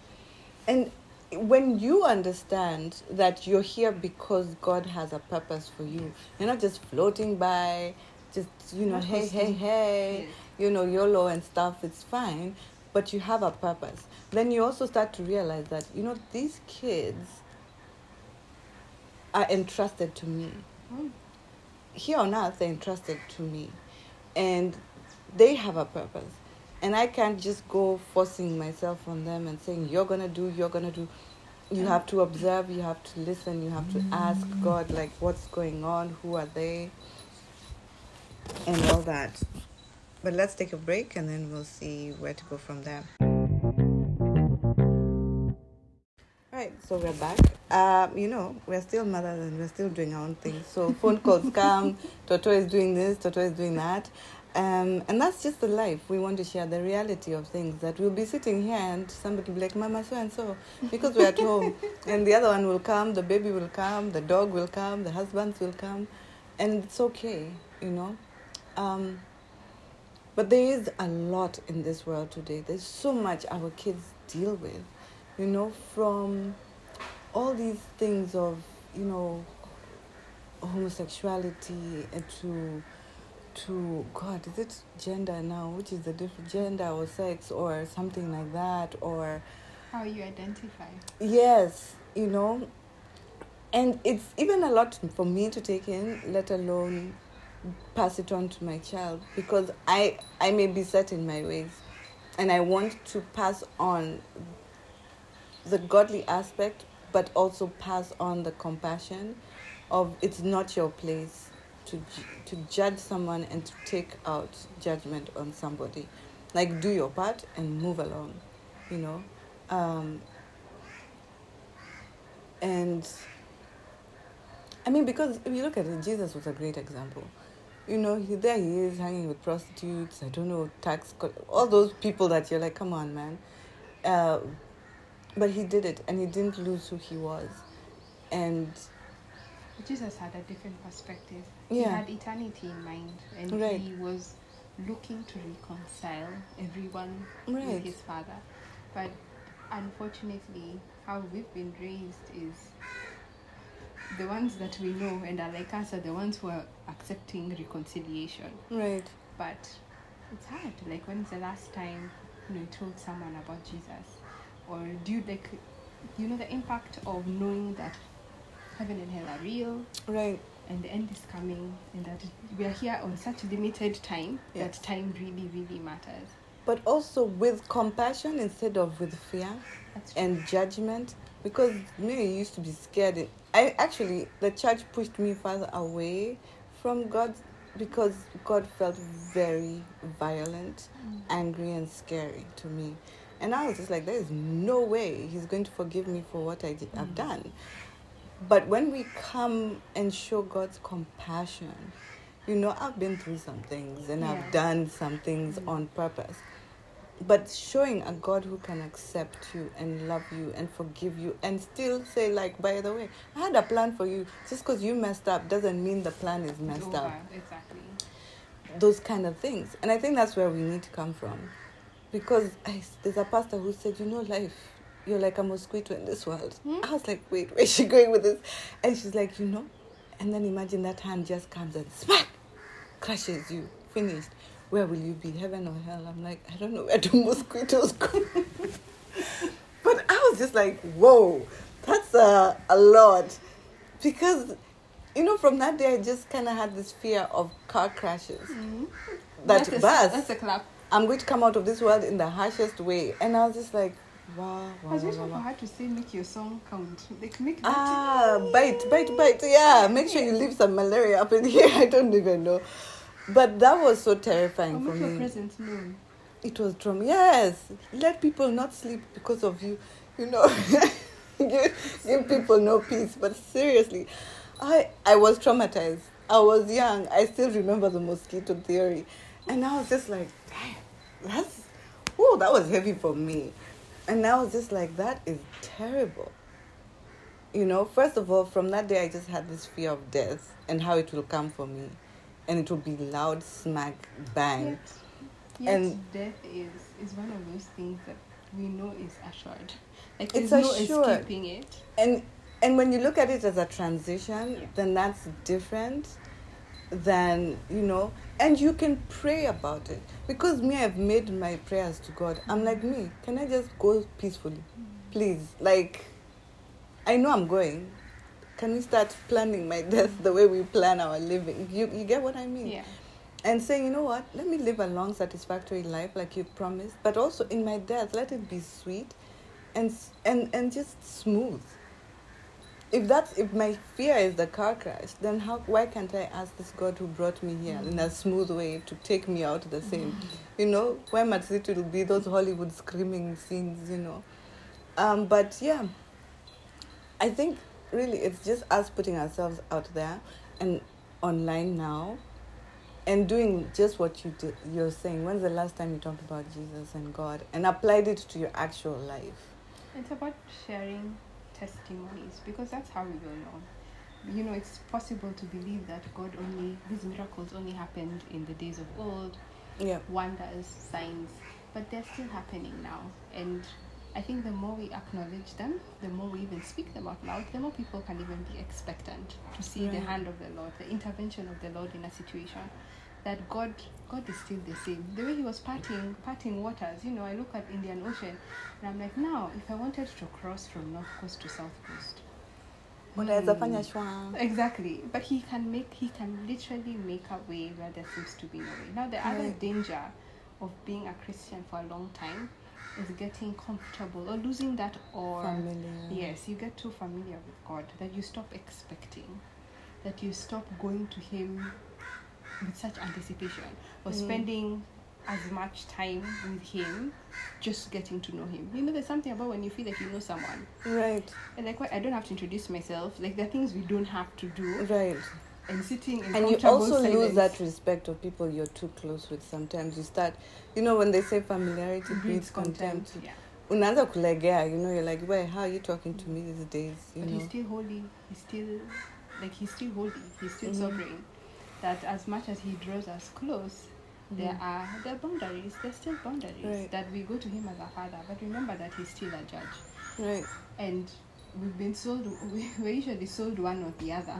[0.67, 0.91] And
[1.33, 6.61] when you understand that you're here because God has a purpose for you, you're not
[6.61, 7.95] just floating by,
[8.33, 12.57] just, you know, hey, hey, hey, you know, YOLO and stuff, it's fine,
[12.93, 14.05] but you have a purpose.
[14.31, 17.29] Then you also start to realize that, you know, these kids
[19.35, 20.51] are entrusted to me.
[20.93, 21.11] Oh,
[21.93, 23.71] Here on earth, they're entrusted to me.
[24.35, 24.77] And
[25.37, 26.33] they have a purpose.
[26.81, 30.69] And I can't just go forcing myself on them and saying, you're to do, you're
[30.69, 31.09] to do.
[31.71, 35.49] You have to observe, you have to listen, you have to ask God, like, what's
[35.49, 36.91] going on, who are they,
[38.67, 39.43] and all that.
[40.23, 43.05] But let's take a break and then we'll see where to go from there.
[46.51, 47.39] Right, so we're back.
[47.71, 50.63] Um, you know, we're still mothers and we're still doing our own thing.
[50.67, 54.11] So phone calls come, Toto is doing this, Toto is doing that.
[54.55, 56.01] Um, and that's just the life.
[56.09, 59.51] We want to share the reality of things that we'll be sitting here and somebody
[59.51, 60.57] will be like, Mama, so and so,
[60.91, 61.75] because we're at home.
[62.07, 65.13] And the other one will come, the baby will come, the dog will come, the
[65.13, 66.09] husbands will come.
[66.59, 68.17] And it's okay, you know.
[68.77, 69.21] Um,
[70.35, 72.65] but there is a lot in this world today.
[72.67, 74.83] There's so much our kids deal with,
[75.37, 76.55] you know, from
[77.35, 78.59] all these things of,
[78.97, 79.45] you know,
[80.61, 82.07] homosexuality
[82.41, 82.83] to
[83.67, 85.71] to God, is it gender now?
[85.71, 89.43] Which is the different gender or sex or something like that or
[89.91, 90.89] how you identify.
[91.19, 92.69] Yes, you know,
[93.73, 97.15] and it's even a lot for me to take in, let alone
[97.95, 101.71] pass it on to my child because I I may be set in my ways,
[102.39, 104.21] and I want to pass on
[105.65, 109.37] the godly aspect, but also pass on the compassion
[109.91, 111.48] of it's not your place
[111.89, 112.01] to
[112.47, 114.49] to judge someone and to take out
[114.81, 116.09] judgment on somebody,
[116.55, 118.35] like do your part and move along,
[118.91, 119.23] you know.
[119.71, 120.21] Um,
[122.63, 123.07] and
[124.87, 127.25] I mean, because if you look at it, Jesus was a great example.
[127.87, 131.15] You know, he, there he is hanging with prostitutes, I don't know, tax,
[131.49, 133.39] all those people that you're like, come on, man.
[134.05, 134.41] Uh,
[135.37, 137.49] but he did it and he didn't lose who he was.
[138.31, 138.71] And
[139.87, 141.43] Jesus had a different perspective.
[141.69, 143.81] He had eternity in mind, and Right.
[143.81, 144.35] he was
[144.87, 147.67] looking to reconcile everyone Right.
[147.67, 148.37] with his father.
[148.95, 149.11] But
[149.71, 152.71] unfortunately, how we've been raised is
[154.17, 157.51] the ones that we know and are like us are the ones who are accepting
[157.51, 158.51] reconciliation.
[158.71, 159.07] Right.
[159.37, 159.71] But
[160.33, 160.73] it's hard.
[160.87, 162.11] Like, when's the last time
[162.49, 164.17] you know you told someone about Jesus,
[164.69, 165.49] or do you like,
[166.17, 167.95] you know, the impact of knowing that
[168.79, 170.39] heaven and hell are real Right.
[170.69, 172.23] and the end is coming, and that
[172.57, 174.79] we are here on such limited time Yes.
[174.79, 176.29] that time really, really matters.
[176.65, 179.49] But also with compassion instead of with fear
[180.17, 181.15] and judgment.
[181.43, 183.29] Because me, I used to be scared.
[183.55, 186.39] I actually, the church pushed me further away
[186.83, 187.35] from God
[187.77, 191.23] because God felt very violent, Mm.
[191.31, 192.97] angry, and scary to me.
[193.41, 196.45] And I was just like, there is no way He's going to forgive me for
[196.45, 197.15] what I did, I've Mm.
[197.15, 197.53] done.
[198.47, 201.75] But when we come and show God's compassion,
[202.47, 204.33] you know, I've been through some things and Yeah.
[204.33, 205.69] I've done some things Mm.
[205.69, 206.37] on purpose.
[207.27, 211.61] But showing a God who can accept you and love you and forgive you and
[211.61, 214.25] still say, like, by the way, I had a plan for you.
[214.49, 216.97] Just because you messed up doesn't mean the plan is messed over.
[216.99, 217.13] up.
[217.35, 217.81] Exactly.
[218.79, 219.77] Those kind of things.
[219.83, 221.51] And I think that's where we need to come from.
[222.13, 224.55] Because I, there's a pastor who said, you know, life,
[225.09, 226.55] you're like a mosquito in this world.
[226.63, 226.81] Hmm?
[226.85, 228.39] I was like, wait, where's she going with this?
[228.83, 229.65] And she's like, you know,
[230.21, 232.29] and then imagine that hand just comes and smack,
[233.01, 234.29] crushes you, finished.
[234.71, 236.05] Where will you be, heaven or hell?
[236.07, 238.09] I'm like, I don't know where do mosquitoes go.
[239.83, 241.47] but I was just like, whoa,
[241.83, 243.39] that's a, a lot.
[244.03, 244.55] Because,
[245.17, 248.49] you know, from that day, I just kind of had this fear of car crashes.
[248.51, 248.89] Mhm.
[249.47, 250.67] That that's a, bus, That's a clap.
[250.93, 253.15] I'm going to come out of this world in the harshest way.
[253.21, 253.95] And I was just like,
[254.37, 255.41] wow, I wow, wow, waiting wow, for wow.
[255.41, 257.07] her to say, make your song count.
[257.21, 257.61] Like, make.
[257.65, 259.41] Ah, bite, bite, bite.
[259.43, 261.69] Yeah, make sure you leave some malaria up in here.
[261.73, 262.61] I don't even know.
[263.29, 265.17] But that was so Or terrifying for make your me.
[265.19, 265.97] presence known.
[266.43, 267.05] It was trauma.
[267.05, 269.79] Yes, let people not sleep because of you.
[270.17, 270.49] You know,
[271.39, 273.17] give, give people no peace.
[273.21, 274.07] But seriously,
[274.61, 276.01] I I was traumatized.
[276.31, 277.09] I was young.
[277.09, 279.07] I still remember the mosquito theory,
[279.49, 281.63] and I was just like, damn, that's
[282.19, 283.53] oh, that was heavy for me.
[284.09, 286.33] And I was just like, that is terrible.
[287.55, 290.55] You know, first of all, from that day, I just had this fear of death
[290.69, 291.89] and how it will come for me.
[292.47, 293.95] And it will be loud, smack,
[294.35, 294.67] bang.
[294.67, 294.79] Yet,
[295.61, 296.71] yet And- death is
[297.03, 298.17] is one of those things that
[298.57, 299.73] we know is assured.
[300.19, 301.09] Like It's no assured.
[301.09, 301.83] escaping it.
[301.99, 302.23] and
[302.63, 304.67] and when you look at it as a transition Yeah.
[304.75, 306.09] then that's different
[306.91, 310.03] than you know and you can pray about it.
[310.27, 312.41] Because me i've made my prayers to god.
[312.49, 314.63] I'm like me can i just go peacefully?
[315.11, 316.05] Please like
[317.07, 317.91] i know i'm going.
[318.57, 321.69] Can we start planning my death the way we plan our living?
[321.73, 322.67] You you get what i mean?
[322.69, 322.85] Yeah.
[323.45, 326.97] and saying, you know what, let me live a long, satisfactory life like you promised,
[327.05, 329.15] but also in my death, let it be sweet
[329.75, 329.93] and
[330.25, 331.63] and and just smooth.
[332.91, 336.57] If that's if my fear is the car crash, then how why can't I ask
[336.57, 339.83] this God who brought me here in a smooth way to take me out the
[339.83, 340.17] same?
[340.57, 344.25] You know, where my city will be those Hollywood screaming scenes, you know.
[344.97, 345.87] Um, but yeah,
[347.21, 347.59] I think
[347.93, 350.21] really it's just us putting ourselves out there
[350.59, 350.81] and
[351.21, 352.17] online now
[353.07, 355.25] and doing just what you did, you're saying.
[355.25, 358.51] When's the last time you talked about Jesus and God and applied it to your
[358.55, 359.55] actual life?
[359.97, 360.35] It's about
[360.67, 361.17] sharing
[361.59, 364.35] testimonies because that's how we will know.
[364.35, 368.55] You know, it's possible to believe that God only, these miracles only happened in the
[368.55, 369.37] days of old,
[369.79, 369.99] Yeah.
[370.09, 371.31] wonders, signs,
[371.73, 373.01] but they're still happening now.
[373.33, 373.63] And
[374.17, 377.45] I think the more we acknowledge them, the more we even speak them out loud,
[377.53, 380.89] the more people can even be expectant to see the hand of the Lord, the
[380.91, 382.63] intervention of the Lord in a situation.
[383.25, 383.75] That God,
[384.09, 385.05] God is still the same.
[385.15, 387.05] The way He was parting, parting waters.
[387.05, 388.37] You know, I look at Indian Ocean,
[388.81, 392.21] and I'm like, now, if I wanted to cross from North Coast to South Coast,
[393.17, 393.61] Unaweza hmm.
[393.61, 394.35] fanya shwa.
[394.41, 398.47] Exactly, but he can make he can literally make a way where there seems to
[398.47, 398.91] be no way.
[398.95, 400.03] Now the other danger
[400.61, 402.49] of being a Christian for a long time
[403.01, 406.09] is getting comfortable or losing that or Familiar.
[406.11, 409.41] yes, you get too familiar with God that you stop expecting,
[410.05, 411.73] that you stop going to Him
[412.65, 413.65] with such anticipation
[414.05, 414.15] or Mm.
[414.15, 414.83] spending
[415.27, 417.13] as much time with Him,
[417.61, 418.71] just getting to know Him.
[418.75, 420.67] You know, there's something about when you feel like you know someone.
[420.85, 423.19] Right, And like, what I don't have to introduce myself.
[423.19, 425.21] Like, there are things we don't have to do right.
[425.69, 429.43] and sitting in And you also lose that respect of people you're too close with.
[429.43, 430.35] Sometimes you start,
[430.77, 433.13] you know, when they say familiarity breeds contempt.
[433.13, 433.25] contempt.
[433.25, 433.33] Yeah.
[433.71, 436.97] Unaanza kulegea, you know, you're like, where, how are you talking to me these days?
[437.15, 437.39] You But know.
[437.39, 438.03] he's still holy.
[438.31, 438.69] He's still
[439.43, 440.23] like he's still holy.
[440.41, 440.75] He's still Mhm.
[440.77, 441.25] sovereign.
[441.83, 443.87] That as much as he draws us close,
[444.31, 445.73] There are there are boundaries.
[445.83, 446.91] There's still boundaries Right.
[446.91, 449.77] that we go to him as our father, but remember that he's still a judge,
[450.19, 450.45] Right.
[450.79, 451.09] and
[451.59, 452.27] we've been sold.
[452.53, 454.37] we- We're usually sold one or the other.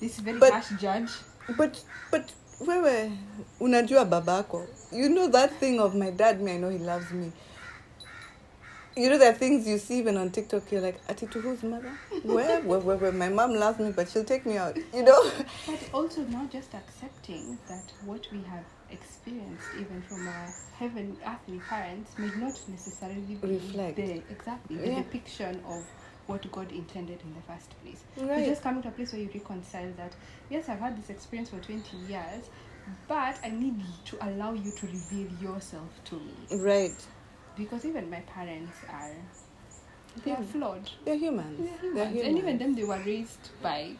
[0.00, 1.10] This very But- harsh judge.
[1.58, 3.12] But but wewe
[3.60, 4.66] unajua babako.
[4.92, 7.32] You know that thing of my dad, me I know he loves me.
[9.00, 11.62] You know there are things you see even on TikTok, you're like, Ati to whose
[11.62, 11.90] mother?
[12.22, 12.60] Where?
[12.60, 13.12] where, where, where?
[13.12, 14.76] My mom loves me, but she'll take me out.
[14.92, 15.32] You know?
[15.66, 21.60] But also not just accepting that what we have experienced, even from our heaven earthly
[21.60, 23.96] parents, may not necessarily be Reflect.
[23.96, 24.96] the exactly the Yeah.
[25.02, 25.82] depiction of
[26.26, 28.02] what God intended in the first place.
[28.18, 28.40] Right.
[28.40, 30.12] You just come to a place where you reconcile that
[30.50, 32.44] yes, I've had this experience for twenty years,
[33.08, 37.06] but I need to allow you to reveal yourself to me Right.
[37.60, 39.14] Because even my parents are
[40.24, 40.90] they are flawed.
[41.04, 41.60] They're humans.
[41.60, 42.14] They're humans.
[42.14, 43.92] They're and even them they were raised by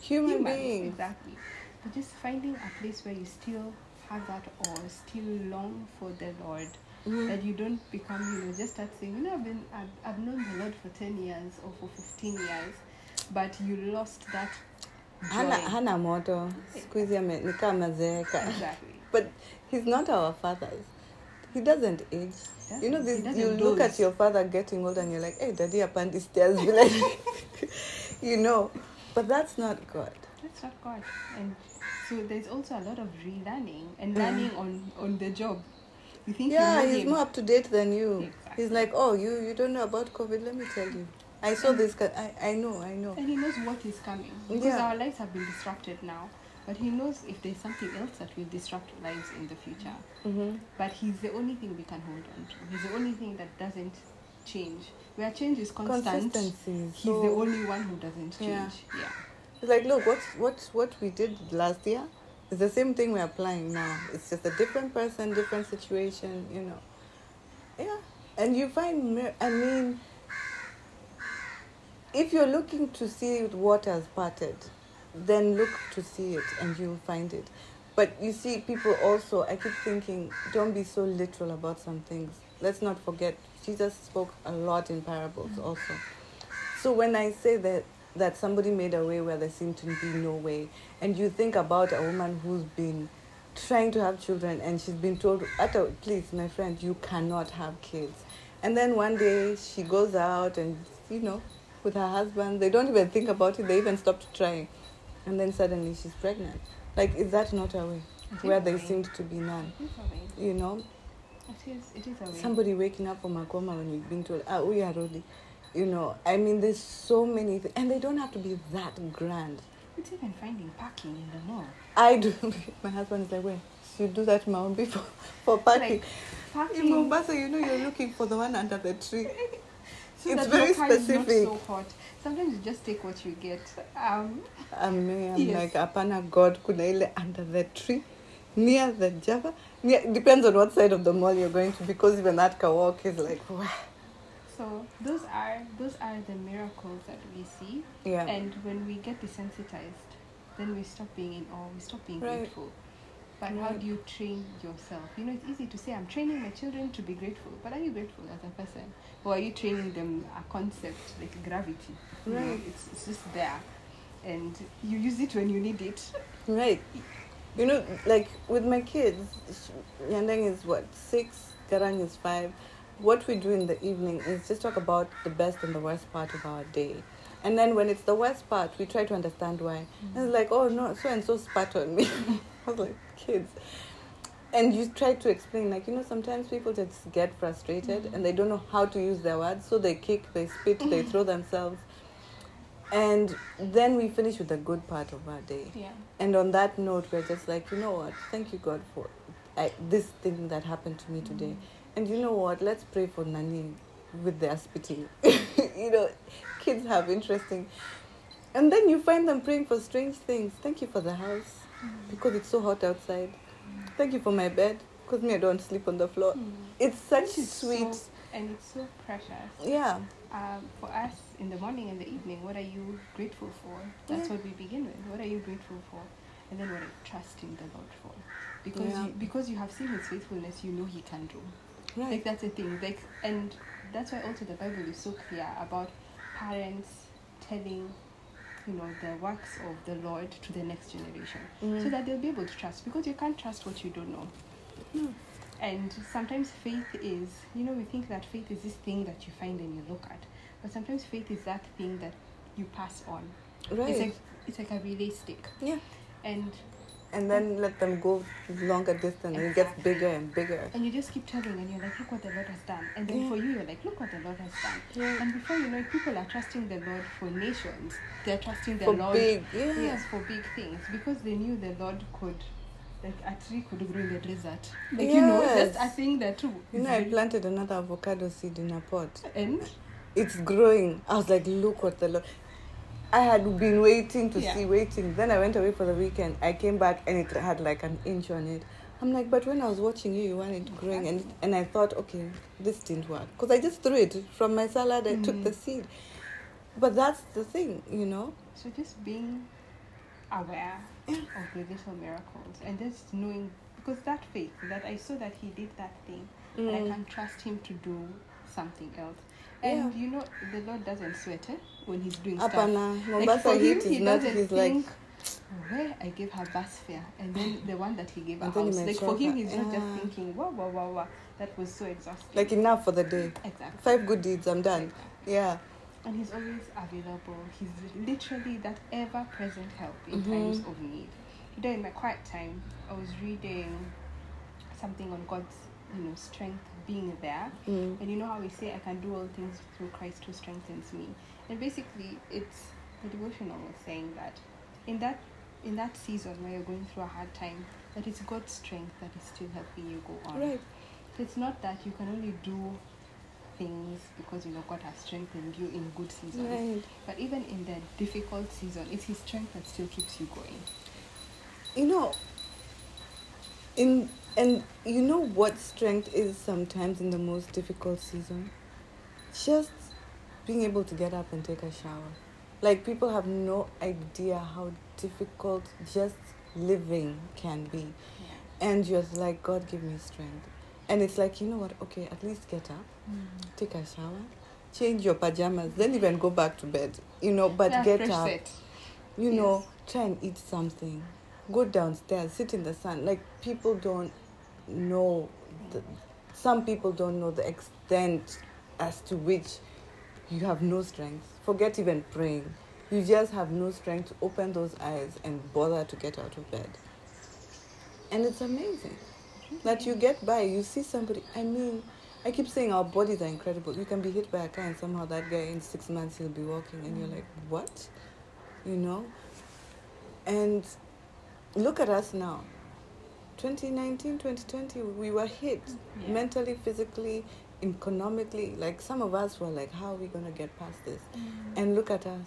[0.00, 0.86] human humans, beings.
[0.92, 1.34] Exactly.
[1.82, 3.72] But just finding a place where you still
[4.08, 6.68] have that awe, still long for the Lord,
[7.06, 7.26] Mhm.
[7.28, 10.18] that you don't become, you know, just start saying, you know, I've been, I've, I've
[10.18, 12.74] known the Lord for 10 years or for 15 years,
[13.34, 14.50] but you lost that
[15.30, 18.94] hana, hana moto siku hizi ame- ni kama Exactly.
[19.12, 19.24] but
[19.70, 20.84] he's not our fathers
[21.56, 22.34] he doesn't age
[22.82, 25.78] you know this you look at your father getting old and you're like hey daddy
[25.78, 26.92] apandi stairs be like
[28.22, 28.70] you know
[29.14, 31.02] but that's not god That's not God.
[31.36, 31.54] And
[32.08, 35.62] so there's also a lot of relearning and learning on, on the job.
[36.26, 37.10] You think yeah you he's him.
[37.10, 38.62] more up to date than you Exactly.
[38.64, 41.06] he's like oh you you don't know about covid let me tell you
[41.42, 44.32] i saw this guy i i know i know And he knows what is coming.
[44.48, 44.84] Because Yeah.
[44.86, 46.22] our lives have been disrupted now.
[46.66, 49.94] But he knows if there's something else that will disrupt lives in the future.
[50.24, 50.56] mm-hmm.
[50.76, 52.54] But he's the only thing we can hold on to.
[52.70, 53.94] He's the only thing that doesn't
[54.44, 54.86] change.
[55.14, 58.50] Where change is constant, consistency he's so- the only one who doesn't change.
[58.94, 59.00] Yeah.
[59.00, 59.12] Yeah.
[59.62, 62.02] It's like, look, what's what what we did last year
[62.50, 63.98] is the same thing we're applying now.
[64.12, 66.78] It's just a different person, different situation, you know.
[67.78, 67.96] Yeah,
[68.36, 70.00] and you find, I mean,
[72.14, 74.56] if you're looking to see what has parted,
[75.24, 77.46] then look to see it, and you'll find it.
[77.94, 82.38] But you see, people also, I keep thinking, don't be so literal about some things.
[82.60, 85.64] Let's not forget, Jesus spoke a lot in parables mm.
[85.64, 85.94] also.
[86.80, 87.84] So when I say that
[88.16, 90.68] that somebody made a way where there seemed to be no way,
[91.00, 93.08] and you think about a woman who's been
[93.54, 97.78] trying to have children and she's been told, "Ato, please, my friend, you cannot have
[97.82, 98.24] kids,"
[98.62, 100.78] and then one day she goes out and
[101.10, 101.42] you know,
[101.82, 103.68] with her husband, they don't even think about it.
[103.68, 104.68] They even stopped trying,
[105.26, 106.60] and then suddenly she's pregnant.
[106.96, 108.00] Like, is that not a way
[108.42, 109.72] where there seemed to be none?
[109.78, 110.46] It is a way.
[110.48, 110.82] You know,
[111.48, 112.38] It is, it is a way.
[112.38, 115.22] somebody waking up from a coma when you've been told, ah, we are ready.
[115.74, 119.12] You know, I mean, there's so many things, and they don't have to be that
[119.12, 119.60] grand.
[119.98, 121.64] It's even finding parking in the mall.
[121.96, 122.32] I do.
[122.82, 123.58] My husband is like, wait,
[123.98, 125.02] you do that Mount before
[125.44, 125.90] for parking.
[126.00, 126.04] Like,
[126.52, 126.86] parking.
[126.86, 129.28] In Mombasa, you know, you're looking for the one under the tree.
[130.28, 131.44] it's very your car is specific.
[131.44, 131.94] not so hot.
[132.22, 133.60] Sometimes you just take what you get.
[133.96, 134.40] Um,
[134.76, 135.74] I'm, me, I'm Yes.
[135.74, 138.02] like, apana God, kuna ile under the tree,
[138.56, 139.54] near the Java.
[139.82, 143.04] Near, depends on what side of the mall you're going to, because even that walk
[143.06, 143.68] is like, wow.
[144.56, 147.84] so those are those are the miracles that we see.
[148.04, 148.26] Yeah.
[148.26, 150.16] And when we get desensitized,
[150.58, 152.40] then we stop being in awe, we stop being Right.
[152.40, 152.72] grateful.
[153.38, 155.02] But how do you train yourself?
[155.16, 157.78] You know, it's easy to say, I'm training my children to be grateful, but are
[157.78, 158.82] you grateful as a person?
[159.24, 161.94] Or are you training them a concept like gravity?
[162.26, 162.60] You know, Right.
[162.66, 163.60] it's, it's just there.
[164.24, 166.02] And you use it when you need it.
[166.48, 166.80] Right.
[167.58, 169.20] You know, like with my kids,
[170.08, 172.52] Nyandeng is what, six, Garang is five.
[173.00, 176.10] What we do in the evening is just talk about the best and the worst
[176.12, 176.96] part of our day.
[177.44, 179.86] And then when it's the worst part, we try to understand why.
[180.14, 182.08] And it's like, oh no, so and so spat on me.
[182.66, 183.50] I was like, kids.
[184.52, 188.14] And you try to explain, like, you know, sometimes people just get frustrated mm-hmm.
[188.14, 189.66] and they don't know how to use their words.
[189.66, 191.10] So they kick, they spit, they mm-hmm.
[191.10, 191.78] throw themselves.
[192.92, 195.72] And then we finish with the good part of our day.
[195.74, 195.90] Yeah.
[196.20, 198.14] And on that note, we're just like, you know what?
[198.30, 199.10] Thank you, God, for
[199.56, 201.46] I, this thing that happened to me today.
[201.46, 201.96] Mm-hmm.
[201.96, 202.62] And you know what?
[202.62, 203.72] Let's pray for Nani
[204.22, 205.08] with their spitting.
[205.24, 206.08] you know,
[206.60, 207.66] kids have interesting.
[208.54, 210.52] And then you find them praying for strange things.
[210.62, 211.55] Thank you for the house
[212.10, 213.32] because it's so hot outside.
[213.96, 216.36] Thank you for my bed because me, I don't sleep on the floor.
[216.78, 217.94] It's such sweet.
[217.94, 219.50] so- and it's so precious.
[219.64, 219.98] yeah.
[220.30, 223.80] Um, for us in the morning and the evening, what are you grateful for?
[224.06, 224.34] That's Yeah.
[224.34, 224.96] what we begin with.
[225.06, 226.02] What are you grateful for?
[226.50, 228.10] And then what are you trusting the Lord for?
[228.62, 229.06] Because Yeah.
[229.06, 231.40] you, because you have seen His faithfulness, you know He can do.
[231.96, 232.10] Right.
[232.10, 232.78] Like that's the thing.
[232.82, 233.54] Like and
[233.92, 235.88] that's why also the Bible is so clear about
[236.34, 237.06] parents
[237.40, 237.94] telling
[238.66, 241.82] you know the works of the Lord to the next generation, Mm.
[241.82, 244.26] so that they'll be able to trust because you can't trust what you don't know.
[244.92, 245.06] Hmm.
[245.60, 249.32] And sometimes faith is, you know, we think that faith is this thing that you
[249.40, 250.18] find and you look at,
[250.62, 252.12] but sometimes faith is that thing that
[252.56, 253.22] you pass on.
[253.70, 253.88] Right.
[253.90, 254.14] It's like
[254.46, 255.78] it's like a relay stick, yeah.
[256.24, 256.52] and
[257.16, 258.22] And then let them go
[258.62, 260.70] longer distance and it gets bigger and bigger.
[260.74, 263.08] and you just keep telling, and you're like, look what the Lord has done, and
[263.08, 263.28] then Yeah.
[263.30, 264.80] for you, you're like, look what the Lord has done.
[264.94, 265.22] Yeah.
[265.22, 267.94] And before you know it, people are trusting the Lord for nations.
[268.24, 269.80] They're trusting the For Lord big, yeah.
[269.88, 272.36] yes, for big things because they knew the Lord could,
[273.02, 274.70] like a tree could grow in the desert.
[274.92, 275.74] Like you know, Yes.
[275.76, 276.52] that's a thing that too.
[276.72, 279.22] You know, I planted another avocado seed in a pot.
[279.34, 279.60] and
[280.14, 281.02] It's growing.
[281.08, 282.24] I was like, look what the Lord.
[283.12, 284.54] I had been waiting to Yeah.
[284.54, 285.14] see, waiting.
[285.14, 286.36] Then I went away for the weekend.
[286.42, 288.64] I came back and it had like an inch on it.
[289.00, 291.64] I'm like, but when I was watching you, you wanted it growing, and and I
[291.64, 295.06] thought, okay, this didn't work because I just threw it from my salad.
[295.06, 295.44] I took Mm.
[295.44, 295.86] the seed,
[296.76, 298.32] but that's the thing, you know.
[298.54, 299.46] so just being
[300.32, 301.16] aware Yeah.
[301.36, 305.48] of the little miracles and just knowing because that faith that I saw that he
[305.50, 306.90] did that thing and I Mm.
[306.92, 307.98] can trust him to do
[308.46, 309.25] something else.
[309.66, 311.54] And you know the Lord doesn't sweat eh,
[311.86, 312.52] when he's doing stuff.
[312.54, 314.20] Apana, Like for him, he not.
[314.20, 314.86] doesn't He's like, think
[315.68, 318.54] where I gave her bus fare and then the one that he gave her And
[318.54, 318.86] then he house.
[318.86, 321.08] Like for him, he's not just thinking, wow, wow, wow, wow.
[321.38, 322.34] That was so exhausting.
[322.34, 323.32] like enough for the day.
[323.44, 323.78] exactly.
[323.82, 324.82] Five good deeds, I'm done.
[324.84, 325.34] Exactly.
[325.34, 325.58] Yeah.
[326.04, 327.36] And he's always available.
[327.58, 327.68] He's
[328.06, 330.30] literally that ever-present help in Mhm.
[330.30, 331.08] times of need.
[331.56, 333.90] Today, in my quiet time, I was reading
[334.80, 335.56] something on God's,
[335.96, 337.50] you know, strength being there.
[337.68, 338.00] Mm.
[338.00, 340.92] And you know how we say, I can do all things through Christ who strengthens
[340.92, 341.08] me.
[341.48, 342.66] And basically, it's
[343.02, 344.38] the devotional was saying that
[344.86, 345.18] in that
[345.64, 347.64] in that season where you're going through a hard time,
[347.94, 350.40] that it's God's strength that is still helping you go on.
[350.40, 350.60] Right.
[351.18, 352.76] It's not that you can only do
[353.58, 356.48] things because you know God has strengthened you in good seasons.
[356.48, 356.84] Right.
[357.06, 360.60] But even in the difficult season, it's His strength that still keeps you going.
[361.74, 362.12] you know
[363.76, 368.50] in and you know what strength is sometimes in the most difficult season?
[369.44, 369.70] Just
[370.46, 372.12] being able to get up and take a shower.
[372.62, 376.16] Like people have no idea how difficult just
[376.54, 377.86] living can be.
[378.60, 380.46] And you're like god give me strength.
[380.88, 381.72] And it's like you know what?
[381.82, 383.48] Okay at least get up mm-hmm.
[383.56, 384.20] take a shower
[384.72, 388.26] change your pajamas then even go back to bed you know but Yeah, get up.
[388.28, 388.50] set.
[389.16, 391.02] you know try and eat something.
[391.50, 393.04] Go downstairs sit in the sun.
[393.04, 394.12] Like people don't
[394.68, 395.28] know
[395.70, 395.82] the,
[396.34, 398.40] some people don't know the extent
[398.78, 399.58] as to which
[400.30, 401.26] you have no strength.
[401.44, 402.52] Forget even praying.
[402.90, 406.50] You just have no strength to open those eyes and bother to get out of
[406.50, 406.68] bed.
[408.10, 408.96] And it's amazing
[409.64, 411.82] that you get by you see somebody i mean
[412.24, 413.72] i keep saying our bodies are incredible.
[413.76, 416.28] You can be hit by a car and somehow that guy in six months he'll
[416.28, 417.88] be walking and you're like what?
[418.64, 419.06] You know?
[420.26, 420.66] And
[421.54, 422.42] look at us now
[423.54, 425.62] 2019 2020 we were hit
[426.02, 426.12] Yeah.
[426.12, 427.24] mentally physically
[427.62, 431.00] economically like some of us were like how are we going to get past this
[431.56, 432.26] and look at us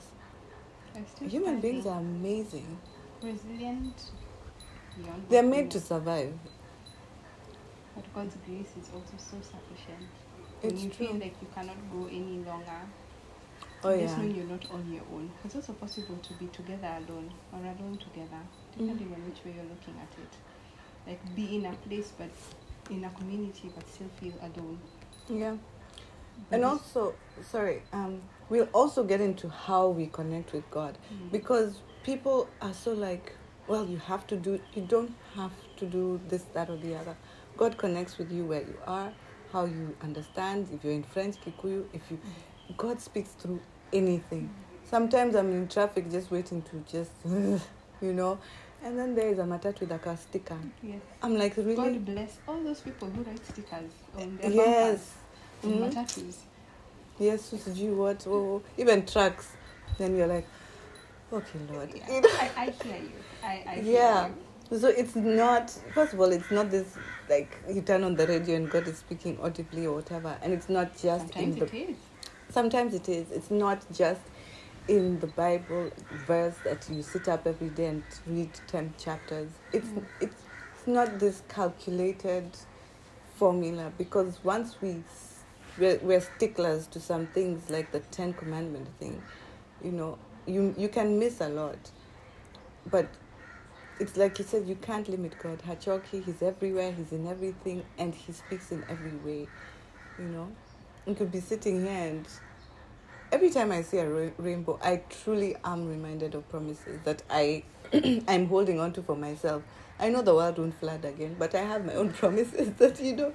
[1.28, 2.78] human beings are amazing
[3.22, 4.12] resilient.
[5.30, 6.34] they're made to survive
[7.96, 10.08] But God's grace is also so sufficient.
[10.62, 12.82] When it's you true feel like you cannot go any longer,
[13.84, 15.30] oh just yeah know you're not on your own.
[15.44, 18.42] It's also possible to be together alone or alone together,
[18.78, 19.16] depending Mm.
[19.16, 20.34] on which way you're looking at it.
[21.08, 22.30] Like be in a place but
[22.90, 24.80] in a community but still feel alone.
[25.30, 25.56] yeah.
[26.50, 30.98] But and also sorry um we'll also get into how we connect with god.
[31.14, 31.32] Mm.
[31.32, 33.34] because people are so like
[33.68, 37.16] well you have to do you don't have to do this that or the other.
[37.58, 39.12] God connects with you where you are
[39.52, 42.20] how you understand if you're in french kikuyu if you
[42.78, 43.60] god speaks through
[43.92, 44.50] anything.
[44.90, 47.12] Sometimes i'm in traffic just waiting to just
[48.02, 48.40] you know
[48.86, 51.02] and then there is a matatu with a car sticker Yes.
[51.22, 55.14] i'm like really God bless all those people who write stickers on their yes
[55.62, 55.80] bumpers and Mhm.
[55.94, 56.36] matatus.
[57.20, 59.48] yes sijui what oh, even trucks
[59.98, 60.48] then you're like
[61.32, 62.16] okay lord Yeah.
[62.16, 62.30] You know?
[62.40, 63.12] I, I hear you.
[63.44, 64.28] I, I hear Yeah.
[64.28, 64.78] you.
[64.80, 66.96] So it's not, first of all, it's not this
[67.30, 70.38] like you turn on the radio and God is speaking audibly or whatever.
[70.44, 71.66] And it's not just Sometimes in the.
[71.66, 71.96] it is.
[72.52, 73.32] Sometimes it is.
[73.32, 74.22] It's not just
[74.90, 79.52] in the Bible verse that you sit up every day and read 10 chapters.
[79.72, 80.06] It's, Mm.
[80.20, 80.44] it's,
[80.88, 82.58] not this calculated
[83.36, 85.04] formula because once we,
[85.78, 89.22] we're, we're sticklers to some things like the Ten Commandment thing,
[89.84, 90.18] you know,
[90.48, 91.92] you, you can miss a lot.
[92.88, 93.18] But
[94.00, 95.62] it's like you said, you can't limit God.
[95.62, 99.50] Hachoki, He's everywhere, He's in everything, and He speaks in every way.
[100.18, 100.58] You know,
[101.06, 102.28] you could be sitting here and
[103.32, 107.64] every time I see a ra- rainbow, I truly am reminded of promises that I
[108.28, 109.64] I'm holding on to for myself.
[110.00, 113.16] I know the world won't flood again, but I have my own promises that you
[113.16, 113.34] know.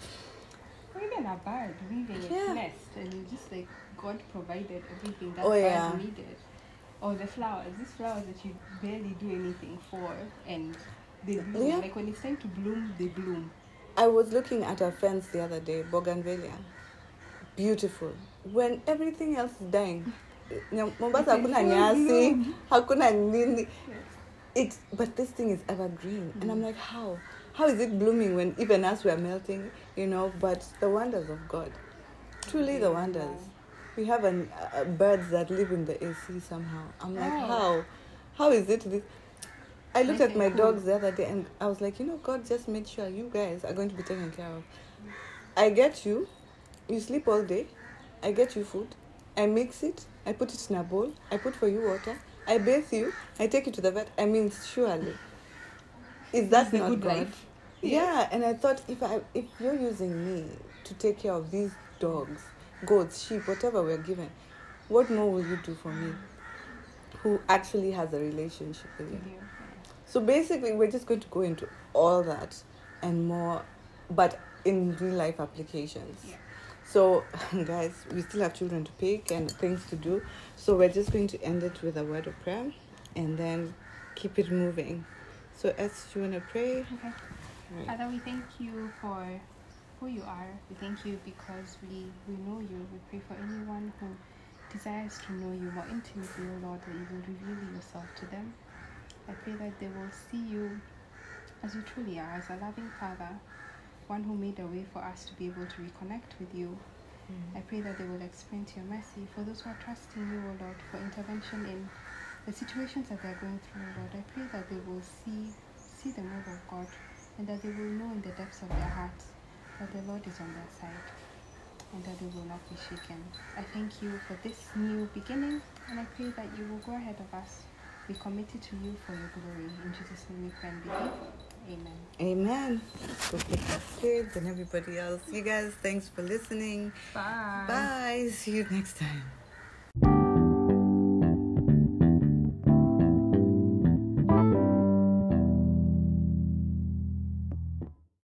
[0.97, 2.53] Even a bird weaving its Yeah.
[2.55, 3.67] nest and you just like
[3.97, 5.97] God provided everything that Oh, bird yeah.
[5.97, 6.37] needed.
[7.01, 10.15] Or the flowers, these flowers that you barely do anything for
[10.49, 10.77] and
[11.27, 11.69] they bloom.
[11.69, 11.77] Yeah.
[11.79, 13.51] Like when it's time to bloom, they bloom.
[13.97, 16.53] I was looking at a fence the other day, bougainvillea,
[17.57, 18.13] beautiful.
[18.53, 20.13] When everything else is dying,
[20.73, 23.67] Nyam- Mombasa It's hakuna nyasi, hakuna nini.
[24.55, 26.67] It, but this thing is evergreen, and I'm Mm.
[26.67, 27.19] like, how?
[27.55, 29.71] How is it blooming when even us we are melting?
[29.97, 31.73] You know, but the wonders of God,
[32.43, 33.41] truly the wonders.
[33.97, 36.83] We have an, uh, birds that live in the AC somehow.
[37.01, 37.47] I'm like, Oh.
[37.47, 37.85] how?
[38.37, 39.03] How is it this?
[39.95, 42.45] I looked at my dogs the other day and I was like, you know, God
[42.45, 44.65] just made sure you guys are going to be taken care of.
[45.57, 46.27] I get you,
[46.89, 47.69] you sleep all day,
[48.25, 48.89] I get you food,
[49.37, 52.17] I mix it, I put it in a bowl, I put for you water,
[52.49, 54.09] I bathe you, I take you to the vet.
[54.19, 55.15] I mean, surely.
[56.33, 57.17] Is that the not good God?
[57.19, 57.47] life.
[57.83, 60.49] Yeah, and I thought if I if you're using me
[60.85, 62.43] to take care of these dogs,
[62.87, 64.31] goats, sheep, whatever we're given,
[64.89, 66.13] what more will you do for me?
[67.23, 69.21] Who actually has a relationship with you?
[69.33, 69.39] You.
[70.07, 72.57] So basically, we're just going to go into all that
[73.03, 73.63] and more,
[74.11, 76.25] but in real life applications.
[76.27, 76.37] Yeah.
[76.85, 77.25] So,
[77.65, 80.23] guys, we still have children to pick and things to do.
[80.57, 82.73] So, we're just going to end it with a word of prayer
[83.17, 83.75] and then
[84.15, 85.05] keep it moving.
[85.57, 86.81] So, S, you want to pray?
[86.81, 87.13] Okay.
[87.77, 87.87] Right.
[87.87, 89.27] Father, we thank you for
[89.99, 90.47] who you are.
[90.69, 92.87] We thank you because we, we know you.
[92.93, 94.07] We pray for anyone who
[94.71, 98.53] desires to know you more intimately, O Lord, that you will reveal yourself to them.
[99.29, 100.81] I pray that they will see you
[101.63, 103.31] as you truly are, as a loving Father,
[104.07, 106.79] one who made a way for us to be able to reconnect with you.
[107.31, 107.57] Mm.
[107.59, 109.27] I pray that they will experience your mercy.
[109.35, 111.89] For those who are trusting you, O Lord, for intervention in
[112.47, 116.23] the situations that they're going through, Lord, I pray that they will see see the
[116.23, 116.87] move of God
[117.39, 119.27] and that they will know in the depths of their hearts
[119.81, 121.11] that the Lord is on their side
[121.95, 123.25] and that they will not be shaken.
[123.57, 127.17] I thank you for this new beginning and I pray that you will go ahead
[127.21, 127.63] of us.
[128.09, 129.71] We commit it to you for your glory.
[129.85, 131.44] In Jesus' name we pray and believe.
[131.67, 131.93] Amen.
[132.21, 132.81] Amen.
[133.31, 135.21] Go pick up kids and everybody else.
[135.33, 136.93] You guys, thanks for listening.
[137.13, 137.65] Bye.
[137.67, 138.29] Bye.
[138.33, 139.23] See you next time.